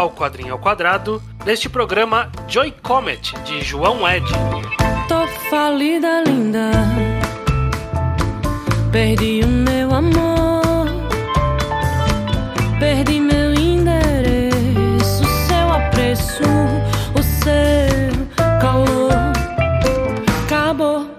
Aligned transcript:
ao 0.00 0.10
Quadrinho 0.10 0.54
ao 0.54 0.58
Quadrado, 0.58 1.22
neste 1.44 1.68
programa 1.68 2.32
Joy 2.48 2.72
Comet, 2.82 3.34
de 3.44 3.60
João 3.60 4.08
Ed. 4.08 4.24
Tô 5.06 5.26
falida, 5.50 6.22
linda. 6.26 6.70
Perdi 8.90 9.42
o 9.44 9.46
meu 9.46 9.92
amor. 9.92 10.86
Perdi 12.78 13.20
meu 13.20 13.52
endereço, 13.52 15.22
seu 15.46 15.70
apreço, 15.70 16.44
o 17.14 17.22
seu 17.22 18.58
calor. 18.58 19.12
Acabou. 20.46 21.10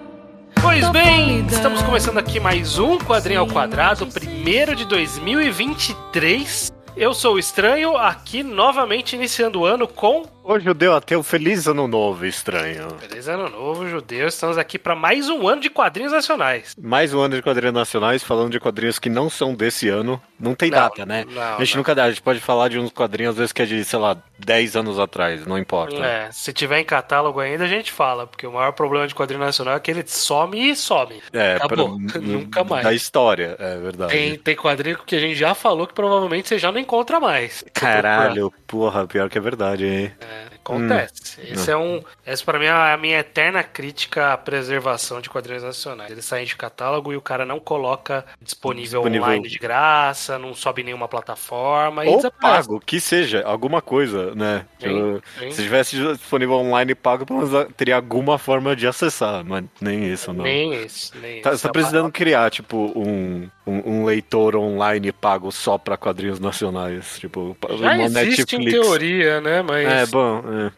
Pois 0.59 0.90
bem, 0.90 1.45
estamos 1.45 1.84
começando 1.84 2.18
aqui 2.18 2.40
mais 2.40 2.80
um 2.80 2.98
Quadrinho 2.98 3.41
ao 3.41 3.48
Quadrado, 3.48 4.08
primeiro 4.08 4.76
de 4.76 4.86
2023. 4.86 6.80
Eu 6.95 7.13
sou 7.13 7.36
o 7.36 7.40
Estranho, 7.40 7.95
aqui 7.95 8.44
novamente 8.44 9.16
iniciando 9.16 9.62
o 9.62 9.66
ano 9.66 9.88
com 9.88 10.26
Ô 10.44 10.59
judeu 10.59 10.95
ateu, 10.95 11.22
feliz 11.22 11.68
ano 11.68 11.88
novo, 11.88 12.26
estranho. 12.26 12.88
Feliz 13.00 13.27
Ano 13.27 13.48
Novo, 13.48 13.88
judeu. 13.88 14.27
Estamos 14.27 14.58
aqui 14.58 14.80
para 14.80 14.95
mais 14.95 15.30
um 15.30 15.48
ano 15.48 15.62
de 15.62 15.70
quadrinhos 15.70 16.12
nacionais. 16.12 16.76
Mais 16.81 17.14
um 17.14 17.22
ano 17.22 17.36
de 17.36 17.44
quadrinhos 17.44 17.73
nacionais, 17.76 18.23
falando 18.23 18.50
de 18.52 18.59
quadrinhos 18.59 18.98
que 18.98 19.08
não 19.08 19.30
são 19.30 19.54
desse 19.54 19.88
ano. 19.88 20.20
Não 20.40 20.55
tem 20.55 20.72
Não, 20.72 20.80
data, 20.80 21.05
né? 21.05 21.26
não, 21.30 21.41
a 21.58 21.64
gente 21.64 21.76
não. 21.76 21.81
nunca 21.81 21.94
dá, 21.94 22.05
a 22.05 22.09
gente 22.09 22.23
pode 22.23 22.40
falar 22.40 22.70
de 22.70 22.80
uns 22.80 22.91
quadrinhos, 22.91 23.34
às 23.34 23.38
vezes, 23.38 23.52
que 23.54 23.62
é 23.62 23.66
de, 23.66 23.86
sei 23.86 24.00
lá, 24.00 24.17
10 24.40 24.76
anos 24.76 24.98
atrás, 25.00 25.45
não 25.45 25.59
importa. 25.59 25.95
É, 26.04 26.31
se 26.31 26.52
tiver 26.52 26.80
em 26.80 26.84
catálogo 26.86 27.39
ainda, 27.39 27.64
a 27.66 27.67
gente 27.67 27.92
fala, 27.92 28.26
porque 28.26 28.48
o 28.48 28.52
maior 28.53 28.72
problema 28.72 29.08
de 29.08 29.14
quadrinho 29.14 29.42
nacional 29.44 29.76
é 29.76 29.80
que 29.80 29.92
ele 29.92 30.03
some 30.08 30.72
e 30.72 30.76
some. 30.76 31.22
É, 31.31 31.58
Acabou. 31.58 32.00
pra- 32.12 32.20
Nunca 32.20 32.64
mais. 32.64 32.84
Da 32.84 32.94
história, 32.94 33.56
é 33.59 33.78
verdade. 33.78 34.12
Tem, 34.12 34.36
tem 34.39 34.56
quadrinho 34.56 34.97
que 35.06 35.16
a 35.16 35.19
gente 35.19 35.36
já 35.36 35.53
falou 35.53 35.86
que 35.86 35.94
provavelmente 35.94 36.47
você 36.50 36.58
já 36.58 36.72
não 36.72 36.80
encontra 36.80 37.19
mais. 37.19 37.64
Caralho, 37.75 38.52
porra, 38.72 39.05
pior 39.05 39.30
que 39.30 39.38
é 39.38 39.41
verdade, 39.41 39.86
hein? 39.86 40.11
É, 40.22 40.45
acontece. 40.55 41.41
Esse 41.44 41.69
é 41.69 41.75
um. 41.75 42.02
Essa 42.25 42.44
pra 42.45 42.58
mim 42.58 42.66
é 42.66 42.72
a 42.72 42.95
minha 42.97 43.19
eterna 43.19 43.61
crítica 43.61 44.31
à 44.31 44.38
preservação 44.38 45.19
de 45.19 45.30
quadrinhos 45.30 45.61
nacionais. 45.63 46.09
Eles 46.09 46.23
saem 46.23 46.45
de 46.45 46.55
catálogo 46.55 47.11
e 47.11 47.17
o 47.17 47.22
cara 47.22 47.45
não 47.45 47.59
coloca 47.59 48.25
disponível, 48.41 49.02
Disponível. 49.02 49.23
online 49.28 49.50
de 49.50 49.58
graça, 49.59 50.39
não 50.39 50.53
sobe 50.53 50.83
nenhuma 50.83 51.08
plataforma 51.09 52.03
Ou 52.05 52.31
pago, 52.31 52.80
que 52.80 53.02
seja, 53.02 53.44
alguma 53.45 53.81
coisa, 53.81 54.33
né? 54.33 54.66
Sim, 54.80 55.22
sim. 55.38 55.52
Se 55.52 55.63
tivesse 55.63 55.97
disponível 55.97 56.56
online 56.56 56.95
pago, 56.95 57.25
pelo 57.25 57.45
menos 57.45 57.67
teria 57.75 57.97
alguma 57.97 58.38
forma 58.38 58.73
de 58.75 58.88
acessar, 58.88 59.44
mas 59.44 59.66
nem 59.81 60.06
isso, 60.11 60.31
não. 60.31 60.44
Nem 60.45 60.73
isso, 60.85 61.11
nem 61.22 61.41
Tá, 61.41 61.50
isso. 61.50 61.59
você 61.59 61.67
tá 61.67 61.73
precisando 61.73 62.06
uma- 62.06 62.11
criar, 62.11 62.50
tipo, 62.50 62.94
um, 62.95 63.50
um, 63.72 64.02
um 64.02 64.05
leitor 64.05 64.55
online 64.55 65.11
pago 65.11 65.52
só 65.52 65.77
pra 65.77 65.95
quadrinhos 65.97 66.39
nacionais. 66.39 67.19
Tipo, 67.19 67.55
Já 67.80 67.94
uma 67.94 68.03
existe 68.22 68.55
em 68.55 68.59
Netflix. 68.59 68.72
teoria, 68.88 69.41
né? 69.41 69.61
Mas 69.61 69.88
É, 69.88 70.05
bom. 70.05 70.44
é, 70.47 70.66
é. 70.67 70.72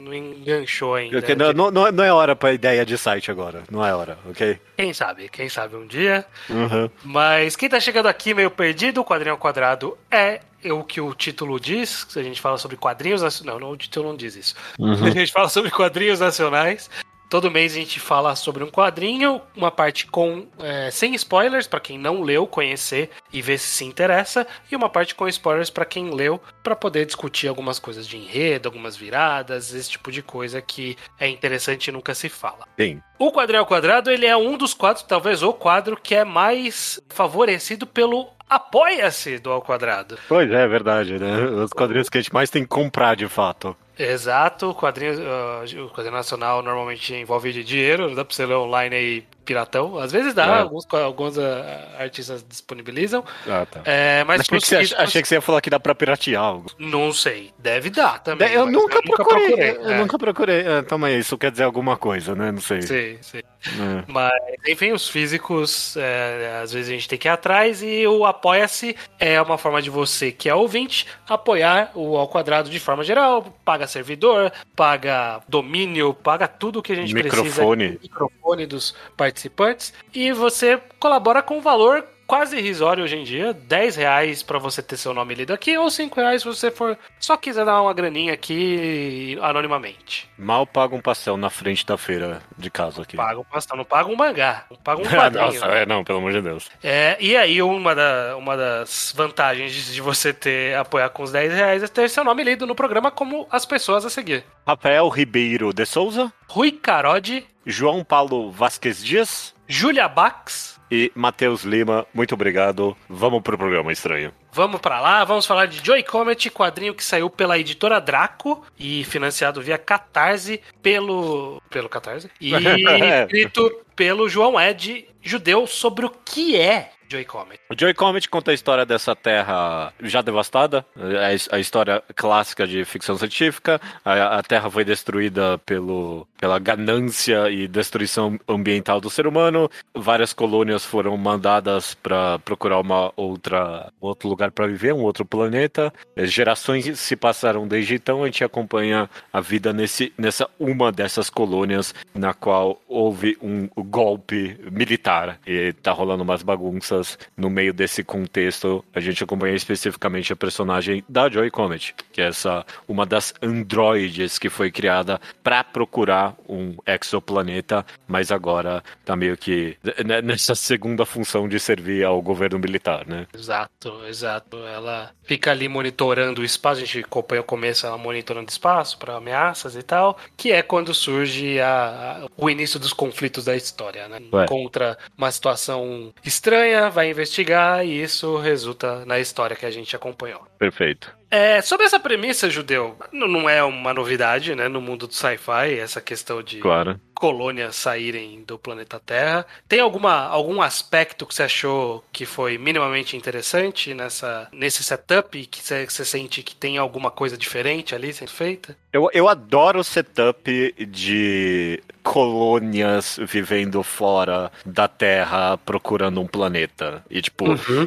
não, 0.00 0.04
não 0.04 0.14
enganchou 0.14 0.94
ainda. 0.94 1.18
Porque 1.20 1.34
não, 1.34 1.52
não- 1.52 1.70
não 1.70 1.86
é- 1.86 1.92
não 1.92 2.04
é 2.04 2.12
hora 2.12 2.34
pra 2.36 2.52
ideia 2.52 2.84
de 2.84 2.96
site 2.98 3.30
agora. 3.30 3.62
Não 3.70 3.84
é 3.84 3.94
hora, 3.94 4.18
ok? 4.28 4.58
Quem 4.76 4.92
sabe, 4.92 5.28
quem 5.28 5.48
sabe 5.48 5.76
um 5.76 5.86
dia. 5.86 6.24
Uhum. 6.50 6.90
Mas 7.04 7.56
quem 7.56 7.68
tá 7.68 7.80
chegando 7.80 8.06
aqui 8.06 8.34
meio 8.34 8.50
perdido, 8.50 9.00
o 9.00 9.04
quadrinho 9.04 9.32
ao 9.32 9.38
quadrado 9.38 9.96
é 10.10 10.40
o 10.70 10.82
que 10.82 11.00
o 11.00 11.14
título 11.14 11.60
diz. 11.60 12.06
Se 12.08 12.18
a 12.18 12.22
gente 12.22 12.40
fala 12.40 12.58
sobre 12.58 12.76
quadrinhos 12.76 13.22
nacionais. 13.22 13.60
Não, 13.60 13.68
não, 13.68 13.74
o 13.74 13.76
título 13.76 14.08
não 14.08 14.16
diz 14.16 14.34
isso. 14.34 14.54
A 14.80 15.10
gente 15.10 15.30
fala 15.32 15.48
sobre 15.48 15.70
quadrinhos 15.70 16.18
nacionais. 16.20 16.90
Todo 17.28 17.50
mês 17.50 17.72
a 17.72 17.76
gente 17.76 17.98
fala 17.98 18.36
sobre 18.36 18.62
um 18.62 18.70
quadrinho, 18.70 19.40
uma 19.56 19.70
parte 19.70 20.06
com 20.06 20.46
é, 20.60 20.90
sem 20.90 21.14
spoilers 21.14 21.66
para 21.66 21.80
quem 21.80 21.98
não 21.98 22.22
leu, 22.22 22.46
conhecer 22.46 23.10
e 23.32 23.42
ver 23.42 23.58
se 23.58 23.66
se 23.66 23.84
interessa, 23.84 24.46
e 24.70 24.76
uma 24.76 24.88
parte 24.88 25.14
com 25.14 25.26
spoilers 25.26 25.68
para 25.68 25.84
quem 25.84 26.10
leu, 26.10 26.40
para 26.62 26.76
poder 26.76 27.04
discutir 27.04 27.48
algumas 27.48 27.78
coisas 27.78 28.06
de 28.06 28.16
enredo, 28.16 28.68
algumas 28.68 28.96
viradas, 28.96 29.74
esse 29.74 29.90
tipo 29.90 30.12
de 30.12 30.22
coisa 30.22 30.62
que 30.62 30.96
é 31.18 31.28
interessante 31.28 31.88
e 31.88 31.92
nunca 31.92 32.14
se 32.14 32.28
fala. 32.28 32.66
Sim. 32.78 33.02
O 33.18 33.32
quadrinho 33.32 33.60
ao 33.60 33.66
quadrado, 33.66 34.10
ele 34.10 34.26
é 34.26 34.36
um 34.36 34.56
dos 34.56 34.72
quadros, 34.72 35.04
talvez 35.04 35.42
o 35.42 35.52
quadro 35.52 35.96
que 36.00 36.14
é 36.14 36.24
mais 36.24 37.00
favorecido 37.08 37.86
pelo 37.86 38.28
Apoia-se 38.48 39.38
do 39.38 39.50
Ao 39.50 39.60
Quadrado. 39.60 40.16
Pois 40.28 40.48
é, 40.50 40.62
é 40.62 40.68
verdade, 40.68 41.18
né? 41.18 41.40
Os 41.64 41.72
quadrinhos 41.72 42.08
que 42.08 42.18
a 42.18 42.20
gente 42.20 42.32
mais 42.32 42.48
tem 42.48 42.62
que 42.62 42.68
comprar 42.68 43.16
de 43.16 43.26
fato. 43.26 43.76
Exato, 43.98 44.70
o 44.70 44.74
quadrinho, 44.74 45.14
ah, 45.26 45.64
o 45.84 45.88
quadrinho 45.88 46.14
nacional 46.14 46.62
normalmente 46.62 47.14
envolve 47.14 47.52
dinheiro, 47.64 48.08
não 48.08 48.14
dá 48.14 48.24
pra 48.24 48.34
você 48.34 48.44
ler 48.44 48.54
online 48.54 48.94
aí 48.94 49.24
piratão. 49.44 49.96
Às 49.98 50.12
vezes 50.12 50.34
dá, 50.34 50.44
É. 50.44 50.60
alguns, 50.60 50.84
alguns 50.92 51.38
ah, 51.38 51.96
artistas 51.98 52.44
disponibilizam. 52.46 53.24
Ah, 53.48 53.64
tá. 53.64 53.80
É, 53.84 54.22
mas 54.24 54.40
Achei 54.40 54.58
que, 54.58 54.66
você, 54.66 54.76
pros- 54.78 54.92
achei 54.94 55.22
que 55.22 55.28
você 55.28 55.34
ia 55.36 55.40
falar 55.40 55.60
que 55.60 55.70
dá 55.70 55.80
pra 55.80 55.94
piratear 55.94 56.42
algo. 56.42 56.70
Não 56.78 57.12
sei, 57.12 57.52
deve 57.58 57.88
dar 57.88 58.18
também. 58.22 58.52
eu 58.52 58.64
mas 58.66 58.74
nunca 58.74 59.00
procurei. 59.02 59.70
Eu 59.78 59.90
é. 59.90 59.98
nunca 59.98 60.18
procurei. 60.18 60.60
É, 60.66 60.82
toma 60.82 61.06
aí, 61.06 61.18
isso 61.18 61.38
quer 61.38 61.50
dizer 61.50 61.64
alguma 61.64 61.96
coisa, 61.96 62.34
né? 62.34 62.52
Não 62.52 62.60
sei. 62.60 62.82
Sei, 62.82 63.18
sei. 63.22 63.42
É. 63.64 64.04
Mas, 64.06 64.32
enfim, 64.68 64.92
os 64.92 65.08
físicos, 65.08 65.96
é, 65.96 66.60
às 66.62 66.72
vezes 66.72 66.90
a 66.90 66.92
gente 66.94 67.08
tem 67.08 67.18
que 67.18 67.28
ir 67.28 67.30
atrás 67.30 67.82
e 67.82 68.06
o 68.06 68.24
Apoia-se 68.24 68.96
é 69.18 69.40
uma 69.40 69.58
forma 69.58 69.82
de 69.82 69.90
você, 69.90 70.30
que 70.30 70.48
é 70.48 70.54
ouvinte, 70.54 71.06
apoiar 71.28 71.90
o 71.94 72.16
Ao 72.16 72.28
Quadrado 72.28 72.70
de 72.70 72.78
forma 72.78 73.02
geral. 73.02 73.42
Paga 73.64 73.86
servidor, 73.86 74.52
paga 74.74 75.40
domínio, 75.48 76.14
paga 76.14 76.46
tudo 76.46 76.82
que 76.82 76.92
a 76.92 76.96
gente 76.96 77.14
Microfone. 77.14 77.88
precisa. 77.88 77.98
Microfone 78.02 78.66
dos 78.66 78.94
participantes. 79.16 79.92
E 80.14 80.32
você 80.32 80.80
colabora 80.98 81.42
com 81.42 81.58
um 81.58 81.60
valor 81.60 82.04
quase 82.26 82.56
irrisório 82.58 83.04
hoje 83.04 83.16
em 83.16 83.24
dia, 83.24 83.52
10 83.52 83.96
reais 83.96 84.42
pra 84.42 84.58
você 84.58 84.82
ter 84.82 84.96
seu 84.96 85.14
nome 85.14 85.34
lido 85.34 85.52
aqui, 85.52 85.76
ou 85.78 85.90
5 85.90 86.20
reais 86.20 86.42
se 86.42 86.48
você 86.48 86.70
for 86.70 86.98
só 87.20 87.36
quiser 87.36 87.64
dar 87.64 87.80
uma 87.80 87.94
graninha 87.94 88.32
aqui 88.34 89.38
anonimamente. 89.42 90.28
Mal 90.38 90.66
paga 90.66 90.94
um 90.94 91.00
pastel 91.00 91.36
na 91.36 91.50
frente 91.50 91.84
da 91.86 91.96
feira 91.96 92.42
de 92.58 92.70
casa 92.70 93.02
aqui. 93.02 93.16
Paga 93.16 93.40
um 93.40 93.44
pastel, 93.44 93.76
não 93.76 93.84
paga 93.84 94.08
um 94.10 94.16
mangá, 94.16 94.64
não 94.70 94.76
paga 94.76 95.00
um 95.00 95.04
quadrinho. 95.08 95.44
Nossa, 95.46 95.66
é, 95.66 95.86
não, 95.86 96.04
pelo 96.04 96.18
amor 96.18 96.32
de 96.32 96.42
Deus. 96.42 96.68
É, 96.82 97.16
e 97.20 97.36
aí, 97.36 97.62
uma, 97.62 97.94
da- 97.94 98.36
uma 98.36 98.56
das 98.56 99.12
vantagens 99.16 99.72
de, 99.72 99.94
de 99.94 100.00
você 100.00 100.32
ter 100.32 100.76
apoiar 100.76 101.08
com 101.10 101.22
os 101.22 101.32
10 101.32 101.52
reais 101.52 101.82
é 101.82 101.88
ter 101.88 102.08
seu 102.10 102.24
nome 102.24 102.42
lido 102.44 102.66
no 102.66 102.74
programa 102.74 103.10
como 103.10 103.46
as 103.50 103.64
pessoas 103.64 104.04
a 104.04 104.10
seguir. 104.10 104.44
Rafael 104.66 105.08
Ribeiro 105.08 105.72
de 105.72 105.86
Souza, 105.86 106.32
Rui 106.48 106.72
Carode, 106.72 107.46
João 107.64 108.04
Paulo 108.04 108.50
Vasquez 108.50 109.02
Dias 109.04 109.54
Júlia 109.68 110.06
Bax. 110.08 110.75
E 110.90 111.10
Matheus 111.14 111.62
Lima. 111.62 112.06
Muito 112.12 112.34
obrigado. 112.34 112.96
Vamos 113.08 113.42
pro 113.42 113.58
programa 113.58 113.92
estranho. 113.92 114.32
Vamos 114.52 114.80
pra 114.80 115.00
lá, 115.00 115.24
vamos 115.24 115.46
falar 115.46 115.66
de 115.66 115.84
Joy 115.84 116.02
Comet, 116.02 116.50
quadrinho 116.50 116.94
que 116.94 117.04
saiu 117.04 117.28
pela 117.28 117.58
editora 117.58 118.00
Draco 118.00 118.64
e 118.78 119.04
financiado 119.04 119.60
via 119.60 119.76
Catarse 119.76 120.60
pelo. 120.82 121.60
pelo 121.68 121.88
Catarse. 121.88 122.30
E 122.40 122.52
escrito 123.24 123.84
pelo 123.94 124.28
João 124.28 124.58
Ed, 124.60 125.08
judeu, 125.22 125.66
sobre 125.66 126.06
o 126.06 126.10
que 126.24 126.56
é 126.56 126.92
Joy 127.08 127.24
Comet. 127.24 127.60
O 127.70 127.74
Joy 127.78 127.94
Comet 127.94 128.28
conta 128.28 128.50
a 128.50 128.54
história 128.54 128.84
dessa 128.84 129.14
terra 129.14 129.92
já 130.02 130.22
devastada, 130.22 130.84
é 130.96 131.24
a 131.26 131.34
his- 131.34 131.48
a 131.52 131.58
história 131.58 132.02
clássica 132.14 132.66
de 132.66 132.84
ficção 132.84 133.16
científica. 133.16 133.80
A, 134.04 134.38
a 134.38 134.42
terra 134.42 134.70
foi 134.70 134.84
destruída 134.84 135.58
pelo, 135.58 136.26
pela 136.40 136.58
ganância 136.58 137.48
e 137.50 137.68
destruição 137.68 138.38
ambiental 138.48 139.00
do 139.00 139.10
ser 139.10 139.26
humano. 139.26 139.70
Várias 139.94 140.32
colônias 140.32 140.84
foram 140.84 141.16
mandadas 141.16 141.94
para 141.94 142.38
procurar 142.40 142.80
uma 142.80 143.12
outra 143.16 143.92
outro 144.00 144.28
lugar 144.28 144.50
para 144.50 144.66
viver, 144.66 144.92
um 144.92 145.02
outro 145.02 145.24
planeta. 145.24 145.92
Gerações 146.16 146.98
se 146.98 147.16
passaram 147.16 147.66
desde 147.68 147.94
então. 147.94 148.22
A 148.22 148.26
gente 148.26 148.42
acompanha 148.44 149.08
a 149.32 149.40
vida 149.40 149.72
nesse, 149.72 150.12
nessa 150.16 150.48
uma 150.58 150.90
dessas 150.90 151.28
colônias 151.30 151.94
na 152.14 152.32
qual 152.34 152.80
houve 152.88 153.36
um 153.42 153.68
golpe 153.76 154.58
militar 154.70 155.38
e 155.46 155.72
tá 155.74 155.92
rolando 155.92 156.22
umas 156.22 156.42
bagunças 156.42 156.95
no 157.36 157.48
meio 157.50 157.72
desse 157.72 158.02
contexto. 158.04 158.84
A 158.94 159.00
gente 159.00 159.22
acompanha 159.22 159.54
especificamente 159.54 160.32
a 160.32 160.36
personagem 160.36 161.04
da 161.08 161.28
Joy 161.28 161.50
Comet, 161.50 161.94
que 162.12 162.20
é 162.20 162.26
essa 162.28 162.64
uma 162.88 163.04
das 163.06 163.32
androides 163.42 164.38
que 164.38 164.48
foi 164.48 164.70
criada 164.70 165.20
para 165.42 165.62
procurar 165.64 166.34
um 166.48 166.76
exoplaneta, 166.86 167.84
mas 168.06 168.30
agora 168.30 168.82
tá 169.04 169.16
meio 169.16 169.36
que 169.36 169.76
né, 170.04 170.20
nessa 170.22 170.54
segunda 170.54 171.04
função 171.04 171.48
de 171.48 171.58
servir 171.58 172.04
ao 172.04 172.20
governo 172.22 172.58
militar, 172.58 173.06
né? 173.06 173.26
Exato, 173.34 174.02
exato. 174.06 174.56
Ela 174.58 175.10
fica 175.24 175.50
ali 175.50 175.68
monitorando 175.68 176.40
o 176.40 176.44
espaço, 176.44 176.80
a 176.82 176.84
gente 176.84 177.00
acompanha 177.00 177.40
o 177.40 177.44
começo 177.44 177.86
ela 177.86 177.98
monitorando 177.98 178.46
o 178.46 178.50
espaço 178.52 178.98
para 178.98 179.16
ameaças 179.16 179.74
e 179.76 179.82
tal, 179.82 180.16
que 180.36 180.52
é 180.52 180.62
quando 180.62 180.94
surge 180.94 181.60
a, 181.60 182.22
a- 182.24 182.26
o 182.36 182.48
início 182.50 182.78
dos 182.78 182.92
conflitos 182.92 183.44
da 183.44 183.56
história, 183.56 184.08
né? 184.08 184.20
Ué. 184.32 184.44
Encontra 184.44 184.96
uma 185.16 185.30
situação 185.30 186.12
estranha, 186.24 186.85
vai 186.88 187.10
investigar 187.10 187.84
e 187.84 188.02
isso 188.02 188.36
resulta 188.36 189.04
na 189.04 189.18
história 189.18 189.56
que 189.56 189.66
a 189.66 189.70
gente 189.70 189.94
acompanhou. 189.94 190.46
Perfeito. 190.58 191.14
É, 191.30 191.60
sobre 191.60 191.86
essa 191.86 191.98
premissa, 191.98 192.48
Judeu, 192.48 192.96
não 193.12 193.48
é 193.48 193.62
uma 193.62 193.92
novidade, 193.92 194.54
né, 194.54 194.68
no 194.68 194.80
mundo 194.80 195.06
do 195.06 195.14
sci-fi, 195.14 195.78
essa 195.78 196.00
questão 196.00 196.40
de 196.42 196.58
Claro. 196.60 197.00
colônias 197.14 197.74
saírem 197.76 198.44
do 198.46 198.56
planeta 198.58 199.00
Terra. 199.04 199.44
Tem 199.68 199.80
alguma, 199.80 200.26
algum 200.26 200.62
aspecto 200.62 201.26
que 201.26 201.34
você 201.34 201.42
achou 201.42 202.04
que 202.12 202.24
foi 202.24 202.58
minimamente 202.58 203.16
interessante 203.16 203.92
nessa, 203.92 204.48
nesse 204.52 204.84
setup 204.84 205.46
que 205.46 205.60
você, 205.62 205.86
que 205.86 205.92
você 205.92 206.04
sente 206.04 206.42
que 206.42 206.54
tem 206.54 206.78
alguma 206.78 207.10
coisa 207.10 207.36
diferente 207.36 207.94
ali 207.94 208.12
sendo 208.12 208.30
feita? 208.30 208.76
Eu, 208.92 209.10
eu 209.12 209.28
adoro 209.28 209.80
o 209.80 209.84
setup 209.84 210.74
de 210.88 211.82
colônias 212.02 213.18
vivendo 213.26 213.82
fora 213.82 214.50
da 214.64 214.86
Terra 214.86 215.58
procurando 215.58 216.20
um 216.20 216.26
planeta. 216.26 217.04
E, 217.10 217.20
tipo, 217.20 217.44